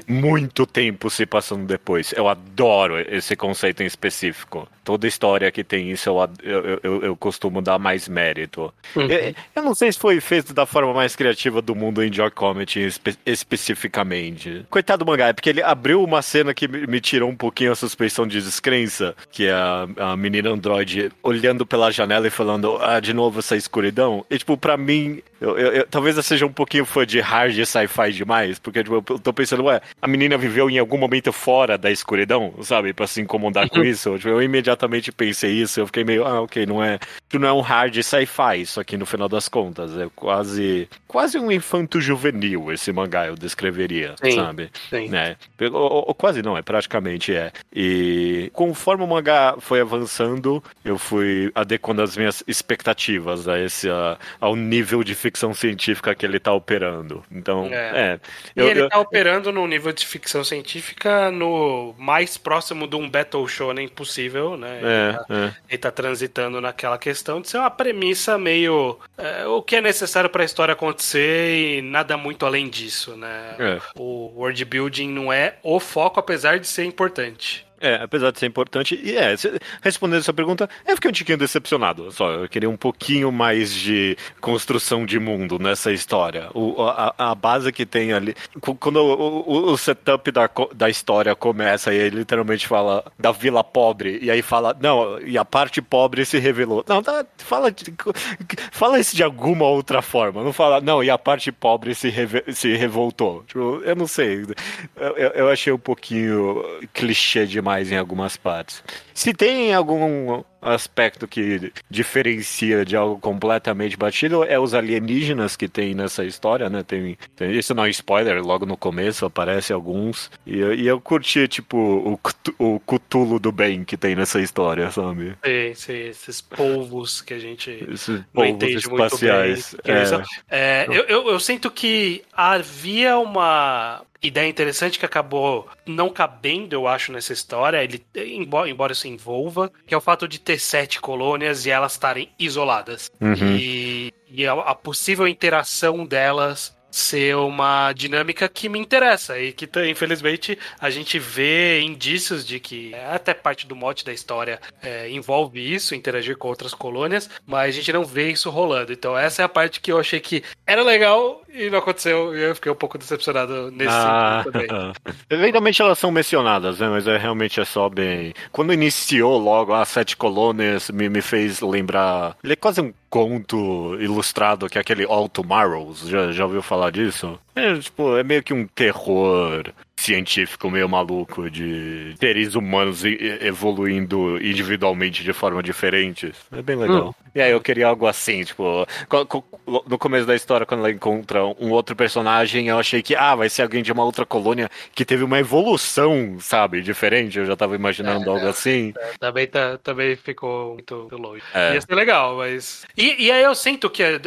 muito 0.08 0.66
tempo 0.66 1.10
se 1.10 1.26
passando 1.26 1.66
depois. 1.66 2.14
Eu 2.14 2.28
adoro 2.28 3.00
esse 3.00 3.29
conceito 3.36 3.82
em 3.84 3.86
específico. 3.86 4.68
Toda 4.84 5.08
história 5.08 5.52
que 5.52 5.64
tem 5.64 5.92
isso, 5.92 6.10
eu, 6.10 6.30
eu, 6.44 6.80
eu, 6.84 7.02
eu 7.04 7.16
costumo 7.16 7.62
dar 7.62 7.78
mais 7.78 8.08
mérito. 8.08 8.74
Uhum. 8.96 9.06
Eu, 9.08 9.34
eu 9.56 9.64
não 9.64 9.76
sei 9.76 9.92
se 9.92 10.00
foi 10.00 10.20
feito 10.20 10.54
da 10.54 10.66
forma 10.66 10.94
mais 10.94 11.16
criativa 11.16 11.62
do 11.62 11.76
mundo 11.76 12.04
em 12.04 12.12
Joy 12.12 12.32
Comet 12.32 12.80
espe- 12.80 13.16
especificamente. 13.26 14.66
Coitado 14.70 15.04
do 15.06 15.10
mangá, 15.10 15.28
é 15.28 15.34
porque 15.34 15.50
ele 15.50 15.62
abriu 15.62 16.04
uma 16.04 16.22
cena 16.22 16.54
que 16.54 16.68
me 16.68 16.88
me 16.88 17.00
tirou 17.00 17.30
um 17.30 17.36
pouquinho 17.36 17.72
a 17.72 17.76
suspeição 17.76 18.26
de 18.26 18.42
descrença, 18.42 19.16
que 19.32 19.46
é 19.46 19.52
a, 19.52 19.88
a 19.98 20.18
menina 20.18 20.50
androide 20.50 21.12
olhando 21.22 21.66
pela 21.66 21.92
janela 21.92 22.26
e 22.28 22.32
falando, 22.32 22.78
ah, 22.82 23.00
de 23.00 23.14
novo 23.14 23.40
essa 23.40 23.56
escuridão. 23.56 24.26
E, 24.30 24.38
tipo, 24.40 24.58
pra 24.58 24.76
mim, 24.76 25.22
eu, 25.40 25.58
eu- 25.58 25.72
eu- 25.74 25.88
talvez 25.88 26.18
eu 26.18 26.24
seja 26.24 26.46
um 26.46 26.52
pouquinho 26.52 26.84
fã 26.86 27.06
de 27.06 27.20
hard 27.20 27.54
sci-fi 27.64 28.12
demais, 28.12 28.58
porque, 28.60 28.84
tipo, 28.84 28.96
eu 28.96 29.20
tô 29.20 29.32
pensando, 29.32 29.64
ué, 29.66 29.82
a 30.02 30.08
menina 30.08 30.38
viveu 30.38 30.70
em 30.70 30.80
algum 30.80 30.98
momento 30.98 31.32
fora 31.32 31.78
da 31.78 31.92
escuridão, 31.92 32.54
sabe? 32.64 32.92
Pra 32.94 33.06
se 33.08 33.19
incomodar 33.20 33.70
com 33.70 33.82
isso. 33.84 34.16
Tipo, 34.18 34.30
eu 34.30 34.42
imediatamente 34.42 35.12
pensei 35.12 35.52
isso, 35.54 35.80
eu 35.80 35.86
fiquei 35.88 36.04
meio, 36.04 36.26
ah, 36.26 36.42
ok, 36.42 36.66
não 36.66 36.84
é, 36.84 37.00
não 37.34 37.48
é 37.48 37.54
um 37.54 37.62
hard 37.62 37.96
sci-fi, 38.02 38.62
isso 38.62 38.80
aqui 38.80 38.98
no 38.98 39.06
final 39.06 39.28
das 39.30 39.48
contas. 39.50 39.96
É 39.98 40.08
quase, 40.16 40.88
quase 41.08 41.38
um 41.38 41.52
infanto 41.52 42.00
juvenil 42.02 42.72
esse 42.72 42.92
mangá, 42.92 43.28
eu 43.28 43.36
descreveria, 43.36 44.16
Sim. 44.24 44.32
sabe? 44.32 44.70
Sim. 44.90 45.10
É, 45.16 45.36
ou, 45.72 46.06
ou- 46.08 46.16
quase 46.16 46.42
não, 46.42 46.58
é 46.58 46.62
praticamente 46.62 47.34
é. 47.34 47.52
E 47.74 48.50
conforme 48.54 49.04
o 49.04 49.08
mangá 49.08 49.56
foi 49.60 49.82
avançando, 49.82 50.64
eu 50.84 50.98
fui 50.98 51.52
adequando 51.56 52.02
as 52.02 52.16
minhas 52.16 52.44
expectativas 52.48 53.48
a 53.48 53.60
esse, 53.60 53.90
a- 53.90 54.18
ao 54.40 54.56
nível 54.56 55.04
de 55.04 55.16
ficção 55.16 55.54
científica 55.54 56.14
que 56.16 56.26
ele 56.26 56.40
tá 56.40 56.54
operando. 56.54 57.24
Então, 57.32 57.66
É. 57.72 58.14
é. 58.14 58.20
E 58.56 58.60
eu- 58.60 58.68
ele 58.68 58.82
eu- 58.82 58.90
tá 58.90 59.00
operando 59.00 59.52
num 59.52 59.68
nível 59.68 59.92
de 59.92 60.06
ficção 60.06 60.44
científica 60.44 61.32
no 61.32 61.94
mais 61.98 62.38
próximo 62.38 62.88
de 62.88 62.96
um 62.96 63.09
Battle 63.10 63.48
Shonen 63.48 63.88
possível, 63.88 64.56
né? 64.56 64.80
Ele 64.82 65.18
tá- 65.18 65.26
é, 65.30 65.36
é. 65.48 65.54
Ele 65.70 65.78
tá 65.78 65.92
transitando 65.92 66.62
naquela 66.62 66.98
questão 66.98 67.42
de 67.42 67.50
ser 67.50 67.58
uma 67.58 67.70
premissa 67.72 68.38
meio. 68.38 68.98
é, 69.18 69.46
o 69.48 69.62
que 69.62 69.76
é 69.76 69.82
necessário 69.82 70.30
pra 70.30 70.44
história 70.44 70.74
acontecer 70.74 71.78
e 71.78 71.82
nada 71.82 72.16
muito 72.18 72.46
além 72.46 72.70
disso, 72.70 73.16
né? 73.18 73.56
É. 73.60 73.82
O 73.96 74.32
world 74.36 74.64
building 74.66 75.10
não 75.10 75.32
é 75.34 75.56
o 75.64 75.80
foco, 75.80 76.20
apesar 76.20 76.60
de 76.60 76.68
ser 76.68 76.86
importante. 76.86 77.66
É, 77.82 77.96
apesar 78.04 78.32
de 78.32 78.40
ser 78.40 78.46
importante, 78.46 79.00
e 79.02 79.16
é, 79.18 79.36
respondendo 79.82 80.20
essa 80.20 80.34
pergunta, 80.34 80.70
eu 80.88 80.96
fiquei 80.96 81.10
um 81.10 81.14
tiquinho 81.14 81.38
decepcionado. 81.38 82.12
Só, 82.12 82.30
eu 82.32 82.50
queria 82.50 82.70
um 82.70 82.76
pouquinho 82.78 83.32
mais 83.32 83.74
de 83.74 84.18
construção 84.42 85.06
de 85.06 85.20
mundo 85.20 85.58
nessa 85.60 85.92
história. 85.92 86.50
O, 86.54 86.82
a, 86.84 87.14
a 87.18 87.36
base 87.36 87.72
que 87.72 87.86
tem 87.86 88.12
ali. 88.14 88.36
Quando 88.80 88.98
o, 88.98 89.40
o- 89.48 89.72
o 89.72 89.78
setup 89.78 90.32
da, 90.32 90.50
da 90.76 90.90
história 90.90 91.36
começa, 91.36 91.94
e 91.94 91.98
ele 91.98 92.18
literalmente 92.18 92.68
fala 92.68 93.04
da 93.18 93.32
vila 93.32 93.64
pobre, 93.64 94.20
e 94.22 94.30
aí 94.30 94.42
fala, 94.42 94.76
não, 94.80 95.20
e 95.22 95.38
a 95.38 95.46
parte 95.46 95.82
pobre 95.82 96.26
se 96.26 96.38
revelou. 96.40 96.84
Não, 96.88 97.02
tá, 97.02 97.26
fala, 97.38 97.74
fala 98.72 99.00
isso 99.00 99.16
de 99.16 99.24
alguma 99.24 99.66
outra 99.66 100.02
forma. 100.02 100.44
Não 100.44 100.52
fala, 100.54 100.82
não, 100.82 101.04
e 101.04 101.10
a 101.10 101.18
parte 101.18 101.52
pobre 101.52 101.96
se, 101.96 102.10
reve- 102.10 102.44
se 102.52 102.76
revoltou. 102.76 103.44
Tipo, 103.48 103.82
eu 103.86 103.96
não 103.96 104.08
sei. 104.08 104.46
Eu- 104.96 105.16
eu 105.16 105.50
achei 105.50 105.72
um 105.72 105.78
pouquinho 105.80 106.64
clichê 106.94 107.46
demais 107.46 107.69
em 107.78 107.98
algumas 107.98 108.36
partes. 108.38 108.84
Se 109.14 109.34
tem 109.34 109.74
algum 109.74 110.44
aspecto 110.62 111.26
que 111.28 111.72
diferencia 111.90 112.84
de 112.84 112.96
algo 112.96 113.18
completamente 113.20 113.96
batido, 113.96 114.44
é 114.44 114.60
os 114.60 114.74
alienígenas 114.74 115.56
que 115.56 115.70
tem 115.70 115.94
nessa 115.96 116.26
história, 116.26 116.70
né? 116.70 116.84
Tem, 116.84 117.18
tem- 117.36 117.52
isso 117.58 117.74
não 117.74 117.86
é 117.86 117.90
spoiler, 117.90 118.42
logo 118.44 118.66
no 118.66 118.76
começo 118.76 119.26
aparece 119.26 119.72
alguns. 119.72 120.30
E, 120.46 120.58
eu- 120.60 120.74
e 120.74 120.86
eu 120.88 121.00
curti, 121.00 121.48
tipo, 121.48 121.78
o, 121.78 122.20
o 122.76 122.80
Cthulhu 122.82 123.40
do 123.40 123.52
bem 123.54 123.84
que 123.86 123.96
tem 123.96 124.16
nessa 124.16 124.42
história, 124.42 124.92
sabe? 124.92 125.34
Sim, 125.46 125.74
sim, 125.76 125.94
esses 125.94 126.42
polvos 126.42 127.22
que 127.22 127.34
a 127.34 127.40
gente 127.40 127.70
Esses 127.90 128.10
não 128.18 128.24
povos 128.34 128.50
entende 128.50 128.90
muito 128.90 129.04
espaciais. 129.06 129.72
bem. 129.74 129.82
que 129.84 129.92
eles 129.92 130.12
é. 130.12 130.24
É, 130.50 130.86
eu, 130.90 131.04
eu, 131.06 131.30
eu 131.30 131.40
sinto 131.40 131.72
que 131.72 132.22
havia 132.34 133.18
uma 133.18 134.02
ideia 134.22 134.48
interessante 134.48 135.00
que 135.00 135.06
acabou 135.06 135.68
não 135.86 136.10
cabendo, 136.10 136.74
eu 136.74 136.88
acho, 136.88 137.12
nessa 137.12 137.34
história, 137.34 137.84
ele, 137.84 138.04
embora, 138.16 138.70
embora 138.70 138.94
se 138.94 139.08
envolva, 139.08 139.72
que 139.88 139.94
é 139.94 139.98
o 139.98 140.02
fato 140.02 140.28
de 140.28 140.40
ter 140.40 140.60
sete 140.60 141.00
colônias 141.00 141.66
e 141.66 141.70
elas 141.70 141.94
estarem 141.94 142.30
isoladas. 142.38 143.10
Uhum. 143.20 143.56
E, 143.58 144.14
e 144.30 144.46
a, 144.46 144.54
a 144.54 144.76
possível 144.76 145.28
interação 145.28 146.06
delas 146.06 146.78
ser 146.92 147.36
uma 147.36 147.94
dinâmica 147.94 148.48
que 148.48 148.68
me 148.70 148.80
interessa 148.80 149.40
e 149.40 149.52
que 149.52 149.70
infelizmente 149.90 150.58
a 150.80 150.90
gente 150.90 151.20
vê 151.20 151.82
indícios 151.82 152.46
de 152.46 152.60
que 152.60 152.94
até 152.96 153.34
parte 153.34 153.68
do 153.68 153.76
mote 153.76 154.06
da 154.06 154.14
história 154.14 154.60
é, 154.82 155.10
envolve 155.10 155.60
isso, 155.60 155.96
interagir 155.96 156.38
com 156.38 156.48
outras 156.48 156.74
colônias, 156.74 157.30
mas 157.46 157.70
a 157.76 157.78
gente 157.78 157.94
não 157.94 158.04
vê 158.04 158.32
isso 158.32 158.50
rolando. 158.50 158.92
Então 158.92 159.18
essa 159.18 159.42
é 159.42 159.46
a 159.46 159.50
parte 159.50 159.80
que 159.80 159.92
eu 159.92 160.00
achei 160.00 160.20
que 160.20 160.44
era 160.66 160.84
legal 160.84 161.42
e 161.54 161.70
não 161.70 161.80
aconteceu 161.80 162.36
e 162.36 162.42
eu 162.42 162.56
fiquei 162.56 162.72
um 162.72 162.76
pouco 162.76 162.98
decepcionado 162.98 163.72
nesse 163.72 163.90
Ah, 163.92 164.44
também. 164.44 164.68
eventualmente 165.30 165.82
elas 165.82 166.00
são 166.00 166.12
mencionadas, 166.12 166.80
né? 166.80 166.90
Mas 166.90 167.08
é, 167.08 167.18
realmente 167.18 167.60
é 167.60 167.66
só 167.66 167.90
bem. 167.90 168.34
Quando 168.52 168.74
iniciou 168.74 169.38
logo 169.38 169.74
as 169.74 169.90
sete 169.90 170.16
colônias, 170.16 170.90
me, 170.90 171.10
me 171.10 171.22
fez 171.22 171.62
lembrar. 171.62 172.36
Ele 172.44 172.54
é 172.54 172.56
quase 172.56 172.82
um 172.82 172.94
conto 173.10 174.00
ilustrado 174.00 174.70
que 174.70 174.78
é 174.78 174.82
aquele 174.82 175.06
All 175.06 175.28
Tomorrows. 175.28 176.08
Já, 176.08 176.32
já 176.32 176.46
ouviu 176.46 176.62
falar 176.62 176.92
disso? 176.92 177.40
É, 177.60 177.80
tipo, 177.80 178.18
é 178.18 178.24
meio 178.24 178.44
que 178.44 178.54
um 178.54 178.66
terror 178.68 179.74
científico 180.00 180.72
meio 180.72 180.88
maluco 180.88 181.50
de 181.50 182.16
seres 182.20 182.56
humanos 182.56 183.04
evoluindo 183.04 184.38
individualmente 184.42 185.24
de 185.24 185.34
forma 185.34 185.62
diferente. 185.62 186.32
É 186.52 186.62
bem 186.62 186.78
legal. 186.78 187.14
E 187.36 187.42
aí 187.42 187.52
eu 187.52 187.62
queria 187.62 187.88
algo 187.88 188.08
assim, 188.08 188.44
tipo, 188.44 188.88
no 189.88 189.98
começo 189.98 190.26
da 190.26 190.36
história, 190.36 190.66
quando 190.66 190.80
ela 190.80 190.92
encontra 190.92 191.44
um 191.46 191.72
outro 191.72 191.96
personagem, 191.96 192.68
eu 192.68 192.80
achei 192.80 193.02
que, 193.02 193.16
ah, 193.16 193.36
vai 193.36 193.50
ser 193.50 193.62
alguém 193.62 193.84
de 193.84 193.92
uma 193.92 194.04
outra 194.04 194.26
colônia 194.26 194.70
que 194.96 195.06
teve 195.06 195.24
uma 195.24 195.40
evolução, 195.40 196.38
sabe, 196.40 196.82
diferente. 196.82 197.38
Eu 197.38 197.46
já 197.46 197.56
tava 197.56 197.76
imaginando 197.76 198.30
algo 198.30 198.48
assim. 198.48 198.94
Também, 199.20 199.48
tá, 199.48 199.78
também 199.78 200.16
ficou 200.16 200.74
muito, 200.74 200.96
muito 200.96 201.18
longe. 201.18 201.44
É. 201.54 201.76
Ia 201.76 201.82
ser 201.82 201.96
legal, 201.96 202.38
mas. 202.38 202.86
E, 202.98 203.26
e 203.26 203.32
aí 203.32 203.44
eu 203.44 203.54
sinto 203.54 203.90
que, 203.90 204.02
eh, 204.02 204.20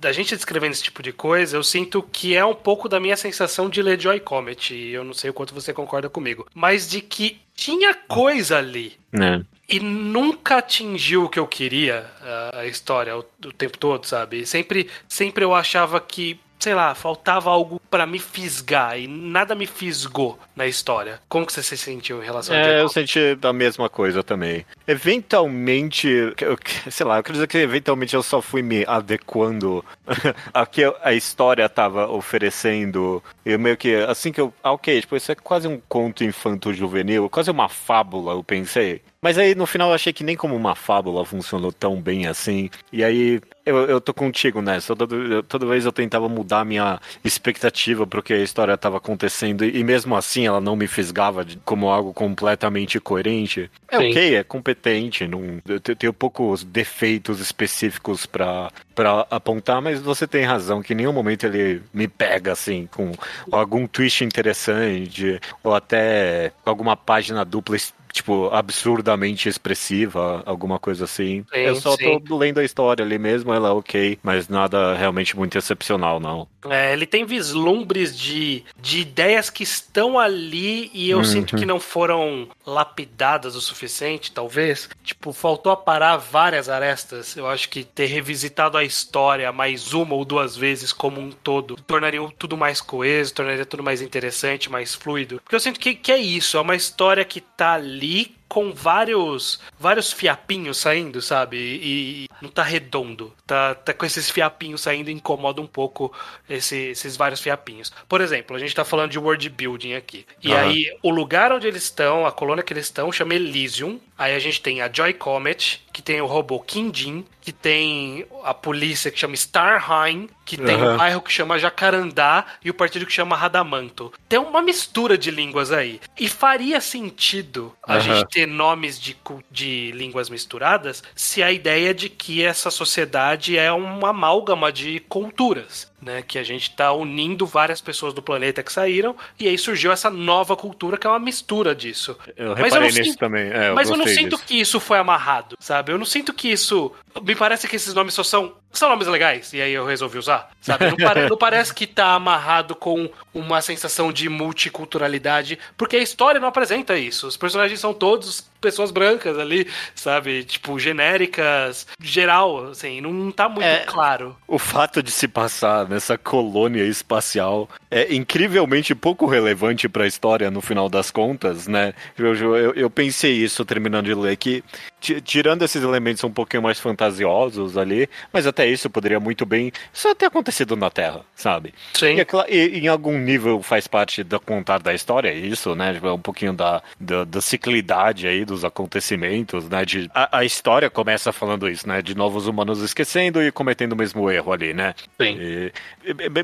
da 0.00 0.12
gente 0.12 0.34
descrevendo 0.34 0.72
esse 0.72 0.82
tipo 0.82 1.02
de 1.02 1.12
coisa, 1.12 1.56
eu 1.56 1.62
sinto 1.62 2.02
que 2.02 2.34
é 2.34 2.44
um 2.44 2.54
pouco 2.54 2.75
da 2.88 3.00
minha 3.00 3.16
sensação 3.16 3.68
de 3.68 3.82
ler 3.82 4.00
Joy 4.00 4.20
Comet. 4.20 4.74
E 4.74 4.92
eu 4.92 5.02
não 5.02 5.14
sei 5.14 5.30
o 5.30 5.34
quanto 5.34 5.54
você 5.54 5.72
concorda 5.72 6.08
comigo. 6.08 6.46
Mas 6.54 6.88
de 6.88 7.00
que 7.00 7.40
tinha 7.54 7.94
coisa 7.94 8.58
ali. 8.58 8.98
Né? 9.10 9.44
E 9.68 9.80
nunca 9.80 10.58
atingiu 10.58 11.24
o 11.24 11.28
que 11.28 11.38
eu 11.38 11.46
queria, 11.46 12.06
a, 12.22 12.60
a 12.60 12.66
história, 12.66 13.16
o, 13.16 13.24
o 13.44 13.52
tempo 13.52 13.76
todo, 13.78 14.04
sabe? 14.04 14.46
Sempre, 14.46 14.88
sempre 15.08 15.44
eu 15.44 15.54
achava 15.54 16.00
que, 16.00 16.38
sei 16.58 16.74
lá, 16.74 16.94
faltava 16.94 17.50
algo 17.50 17.80
pra 17.90 18.06
me 18.06 18.18
fisgar 18.18 18.98
e 18.98 19.06
nada 19.06 19.54
me 19.54 19.66
fisgou 19.66 20.38
na 20.54 20.66
história. 20.66 21.20
Como 21.28 21.46
que 21.46 21.52
você 21.52 21.62
se 21.62 21.76
sentiu 21.76 22.22
em 22.22 22.24
relação 22.26 22.54
a 22.54 22.58
É, 22.58 22.80
eu 22.80 22.88
senti 22.88 23.18
a 23.42 23.52
mesma 23.52 23.88
coisa 23.88 24.22
também. 24.22 24.64
Eventualmente, 24.86 26.08
eu- 26.08 26.58
sei 26.90 27.04
lá, 27.06 27.18
eu 27.18 27.22
quero 27.22 27.34
dizer 27.34 27.46
que 27.48 27.58
eventualmente 27.58 28.14
eu 28.14 28.22
só 28.22 28.40
fui 28.40 28.62
me 28.62 28.84
adequando 28.86 29.84
a 30.54 30.64
que 30.66 30.82
a 31.02 31.12
história 31.12 31.68
tava 31.68 32.08
oferecendo. 32.08 33.22
Eu 33.44 33.58
meio 33.58 33.76
que, 33.76 33.94
assim 33.94 34.32
que 34.32 34.40
eu. 34.40 34.52
Ah, 34.62 34.72
ok, 34.72 35.00
tipo, 35.00 35.16
isso 35.16 35.30
é 35.32 35.34
quase 35.34 35.66
um 35.68 35.80
conto 35.88 36.24
infanto-juvenil, 36.24 37.28
quase 37.28 37.50
uma 37.50 37.68
fábula, 37.68 38.32
eu 38.32 38.42
pensei. 38.44 39.02
Mas 39.26 39.38
aí 39.38 39.56
no 39.56 39.66
final 39.66 39.88
eu 39.88 39.94
achei 39.96 40.12
que 40.12 40.22
nem 40.22 40.36
como 40.36 40.54
uma 40.54 40.76
fábula 40.76 41.24
funcionou 41.24 41.72
tão 41.72 42.00
bem 42.00 42.28
assim. 42.28 42.70
E 42.92 43.02
aí 43.02 43.40
eu, 43.64 43.76
eu 43.86 44.00
tô 44.00 44.14
contigo 44.14 44.62
nessa. 44.62 44.94
Toda, 44.94 45.42
toda 45.42 45.66
vez 45.66 45.84
eu 45.84 45.90
tentava 45.90 46.28
mudar 46.28 46.64
minha 46.64 47.00
expectativa 47.24 48.06
pro 48.06 48.22
que 48.22 48.32
a 48.32 48.40
história 48.40 48.78
tava 48.78 48.98
acontecendo. 48.98 49.64
E 49.64 49.82
mesmo 49.82 50.14
assim 50.14 50.46
ela 50.46 50.60
não 50.60 50.76
me 50.76 50.86
fisgava 50.86 51.44
de, 51.44 51.56
como 51.64 51.88
algo 51.88 52.14
completamente 52.14 53.00
coerente. 53.00 53.68
É 53.88 53.98
Sim. 53.98 54.10
ok, 54.10 54.36
é 54.36 54.44
competente. 54.44 55.26
Não, 55.26 55.58
eu 55.66 55.80
te- 55.80 55.96
tenho 55.96 56.12
poucos 56.12 56.62
defeitos 56.62 57.40
específicos 57.40 58.26
pra, 58.26 58.70
pra 58.94 59.26
apontar, 59.28 59.82
mas 59.82 60.00
você 60.00 60.28
tem 60.28 60.44
razão 60.44 60.80
que 60.80 60.92
em 60.92 60.96
nenhum 60.98 61.12
momento 61.12 61.46
ele 61.46 61.82
me 61.92 62.06
pega 62.06 62.52
assim 62.52 62.88
com 62.94 63.10
algum 63.50 63.88
twist 63.88 64.22
interessante 64.22 65.40
ou 65.64 65.74
até 65.74 66.52
alguma 66.64 66.96
página 66.96 67.44
dupla 67.44 67.76
tipo, 68.16 68.48
absurdamente 68.52 69.48
expressiva, 69.48 70.42
alguma 70.46 70.78
coisa 70.78 71.04
assim. 71.04 71.44
Sim, 71.52 71.60
eu 71.60 71.76
só 71.76 71.96
sim. 71.96 72.18
tô 72.20 72.36
lendo 72.36 72.58
a 72.58 72.64
história 72.64 73.04
ali 73.04 73.18
mesmo, 73.18 73.52
ela 73.52 73.68
é 73.68 73.72
ok, 73.72 74.18
mas 74.22 74.48
nada 74.48 74.94
realmente 74.94 75.36
muito 75.36 75.56
excepcional, 75.58 76.18
não. 76.18 76.48
É, 76.68 76.92
ele 76.92 77.06
tem 77.06 77.24
vislumbres 77.24 78.16
de, 78.18 78.64
de 78.80 79.00
ideias 79.00 79.50
que 79.50 79.62
estão 79.62 80.18
ali 80.18 80.90
e 80.94 81.10
eu 81.10 81.18
Uhum. 81.18 81.24
sinto 81.24 81.56
que 81.56 81.66
não 81.66 81.78
foram 81.80 82.48
lapidadas 82.64 83.54
o 83.54 83.60
suficiente, 83.60 84.32
talvez. 84.32 84.88
Tipo, 85.04 85.32
faltou 85.32 85.70
aparar 85.72 86.16
várias 86.16 86.68
arestas. 86.68 87.36
Eu 87.36 87.46
acho 87.46 87.68
que 87.68 87.84
ter 87.84 88.06
revisitado 88.06 88.76
a 88.76 88.84
história 88.84 89.50
mais 89.52 89.92
uma 89.92 90.14
ou 90.14 90.24
duas 90.24 90.56
vezes 90.56 90.92
como 90.92 91.20
um 91.20 91.30
todo 91.30 91.76
tornaria 91.86 92.20
tudo 92.38 92.56
mais 92.56 92.80
coeso, 92.80 93.34
tornaria 93.34 93.64
tudo 93.66 93.82
mais 93.82 94.00
interessante, 94.02 94.70
mais 94.70 94.94
fluido. 94.94 95.40
Porque 95.42 95.54
eu 95.54 95.60
sinto 95.60 95.78
que, 95.80 95.94
que 95.94 96.10
é 96.12 96.18
isso, 96.18 96.56
é 96.56 96.60
uma 96.60 96.74
história 96.76 97.24
que 97.24 97.40
tá 97.40 97.74
ali 97.74 98.05
week 98.06 98.35
com 98.48 98.72
vários 98.72 99.60
vários 99.78 100.12
fiapinhos 100.12 100.78
saindo, 100.78 101.20
sabe? 101.20 101.56
E, 101.56 102.24
e 102.24 102.28
não 102.40 102.48
tá 102.50 102.62
redondo. 102.62 103.32
Tá, 103.46 103.74
tá 103.74 103.92
com 103.92 104.04
esses 104.06 104.30
fiapinhos 104.30 104.80
saindo 104.80 105.10
incomoda 105.10 105.60
um 105.60 105.66
pouco 105.66 106.12
esse- 106.48 106.90
esses 106.90 107.16
vários 107.16 107.40
fiapinhos. 107.40 107.92
Por 108.08 108.20
exemplo, 108.20 108.56
a 108.56 108.58
gente 108.58 108.74
tá 108.74 108.84
falando 108.84 109.10
de 109.10 109.18
world 109.18 109.48
building 109.48 109.94
aqui. 109.94 110.26
E 110.42 110.52
Aham. 110.52 110.62
aí, 110.62 110.96
o 111.02 111.10
lugar 111.10 111.52
onde 111.52 111.66
eles 111.66 111.84
estão, 111.84 112.26
a 112.26 112.32
colônia 112.32 112.62
que 112.62 112.72
eles 112.72 112.86
estão, 112.86 113.10
chama 113.12 113.34
Elysium. 113.34 113.98
Aí 114.18 114.34
a 114.34 114.38
gente 114.38 114.62
tem 114.62 114.80
a 114.80 114.90
Joy 114.90 115.12
Comet, 115.12 115.82
que 115.92 116.00
tem 116.00 116.20
o 116.22 116.26
robô 116.26 116.58
Kindin, 116.60 117.24
que 117.42 117.52
tem 117.52 118.26
a 118.44 118.54
polícia 118.54 119.10
que 119.10 119.18
chama 119.18 119.34
Starheim, 119.34 120.28
que 120.44 120.56
tem 120.56 120.76
Aham. 120.76 120.94
o 120.94 120.98
bairro 120.98 121.20
que 121.20 121.30
chama 121.30 121.58
Jacarandá 121.58 122.46
e 122.64 122.70
o 122.70 122.74
partido 122.74 123.04
que 123.04 123.12
chama 123.12 123.36
Radamanto. 123.36 124.12
Tem 124.28 124.38
uma 124.38 124.62
mistura 124.62 125.18
de 125.18 125.30
línguas 125.30 125.70
aí. 125.70 126.00
E 126.18 126.28
faria 126.28 126.80
sentido 126.80 127.74
a 127.82 127.94
Aham. 127.94 128.00
gente 128.00 128.26
ter 128.36 128.44
nomes 128.44 129.00
de, 129.00 129.16
de 129.50 129.90
línguas 129.92 130.28
misturadas 130.28 131.02
se 131.14 131.42
a 131.42 131.50
ideia 131.50 131.94
de 131.94 132.10
que 132.10 132.44
essa 132.44 132.70
sociedade 132.70 133.56
é 133.56 133.72
uma 133.72 134.10
amálgama 134.10 134.70
de 134.70 135.00
culturas. 135.00 135.90
Né, 136.06 136.22
que 136.22 136.38
a 136.38 136.44
gente 136.44 136.70
tá 136.70 136.92
unindo 136.92 137.44
várias 137.44 137.80
pessoas 137.80 138.14
do 138.14 138.22
planeta 138.22 138.62
que 138.62 138.72
saíram, 138.72 139.16
e 139.40 139.48
aí 139.48 139.58
surgiu 139.58 139.90
essa 139.90 140.08
nova 140.08 140.54
cultura 140.56 140.96
que 140.96 141.04
é 141.04 141.10
uma 141.10 141.18
mistura 141.18 141.74
disso. 141.74 142.16
Eu 142.36 142.50
Mas 142.50 142.58
eu 142.58 142.64
reparei 142.64 142.78
não 142.78 142.86
nisso 142.98 143.04
sinto- 143.10 143.18
também. 143.18 143.50
É, 143.50 143.72
Mas 143.72 143.90
eu 143.90 143.96
não 143.96 144.04
gostei 144.04 144.22
sinto 144.22 144.36
disso. 144.36 144.44
que 144.46 144.54
isso 144.60 144.78
foi 144.78 144.98
amarrado, 144.98 145.56
sabe? 145.58 145.90
Eu 145.90 145.98
não 145.98 146.04
sinto 146.06 146.32
que 146.32 146.46
isso. 146.46 146.92
Me 147.24 147.34
parece 147.34 147.66
que 147.66 147.74
esses 147.74 147.92
nomes 147.92 148.14
só 148.14 148.22
são. 148.22 148.54
São 148.70 148.88
nomes 148.90 149.08
legais, 149.08 149.52
e 149.54 149.60
aí 149.60 149.72
eu 149.72 149.86
resolvi 149.86 150.18
usar, 150.18 150.50
sabe? 150.60 150.84
Não, 150.90 150.96
pare- 150.96 151.28
não 151.30 151.36
parece 151.36 151.72
que 151.74 151.86
tá 151.86 152.12
amarrado 152.12 152.76
com 152.76 153.08
uma 153.34 153.60
sensação 153.62 154.12
de 154.12 154.28
multiculturalidade, 154.28 155.58
porque 155.76 155.96
a 155.96 156.02
história 156.02 156.38
não 156.38 156.48
apresenta 156.48 156.96
isso. 156.96 157.26
Os 157.26 157.36
personagens 157.36 157.80
são 157.80 157.94
todos 157.94 158.46
pessoas 158.60 158.90
brancas 158.90 159.38
ali, 159.38 159.66
sabe? 159.94 160.44
Tipo, 160.44 160.78
genéricas, 160.78 161.86
geral, 162.00 162.68
assim, 162.68 163.00
não 163.00 163.30
tá 163.30 163.48
muito 163.48 163.64
É. 163.64 163.80
claro. 163.84 164.36
O 164.46 164.58
fato 164.58 165.02
de 165.02 165.10
se 165.10 165.26
passar 165.28 165.88
nessa 165.88 166.16
colônia 166.16 166.84
espacial 166.84 167.68
é 167.90 168.14
incrivelmente 168.14 168.94
pouco 168.94 169.26
relevante 169.26 169.88
para 169.88 170.04
a 170.04 170.06
história 170.06 170.50
no 170.50 170.60
final 170.60 170.88
das 170.88 171.10
contas, 171.10 171.66
né? 171.66 171.92
Eu, 172.18 172.34
eu, 172.34 172.74
eu 172.74 172.90
pensei 172.90 173.32
isso 173.32 173.64
terminando 173.64 174.06
de 174.06 174.14
ler, 174.14 174.36
que 174.36 174.62
ti- 175.00 175.20
tirando 175.20 175.62
esses 175.62 175.82
elementos 175.82 176.22
um 176.24 176.30
pouquinho 176.30 176.62
mais 176.62 176.78
fantasiosos 176.80 177.76
ali, 177.76 178.08
mas 178.32 178.46
até 178.46 178.66
isso 178.66 178.88
poderia 178.90 179.20
muito 179.20 179.44
bem 179.46 179.72
só 179.92 180.14
ter 180.14 180.26
acontecido 180.26 180.76
na 180.76 180.90
Terra, 180.90 181.20
sabe? 181.34 181.74
Sim. 181.94 182.16
E, 182.16 182.20
é 182.20 182.26
e 182.48 182.78
em 182.80 182.88
algum 182.88 183.18
nível 183.18 183.62
faz 183.62 183.86
parte 183.86 184.22
do 184.22 184.38
contar 184.40 184.78
da 184.78 184.94
história, 184.94 185.32
isso, 185.32 185.74
né? 185.74 185.94
Tipo, 185.94 186.06
é 186.08 186.12
um 186.12 186.18
pouquinho 186.20 186.52
da, 186.52 186.82
da, 187.00 187.24
da 187.24 187.40
ciclidade 187.40 188.26
aí 188.26 188.44
dos 188.46 188.64
acontecimentos, 188.64 189.68
né? 189.68 189.84
De, 189.84 190.10
a, 190.14 190.38
a 190.38 190.44
história 190.44 190.88
começa 190.88 191.32
falando 191.32 191.68
isso, 191.68 191.86
né? 191.88 192.00
De 192.00 192.14
novos 192.14 192.46
humanos 192.46 192.80
esquecendo 192.80 193.42
e 193.42 193.52
cometendo 193.52 193.92
o 193.92 193.96
mesmo 193.96 194.30
erro 194.30 194.52
ali, 194.52 194.72
né? 194.72 194.94
Sim. 195.20 195.36
E, 195.38 195.72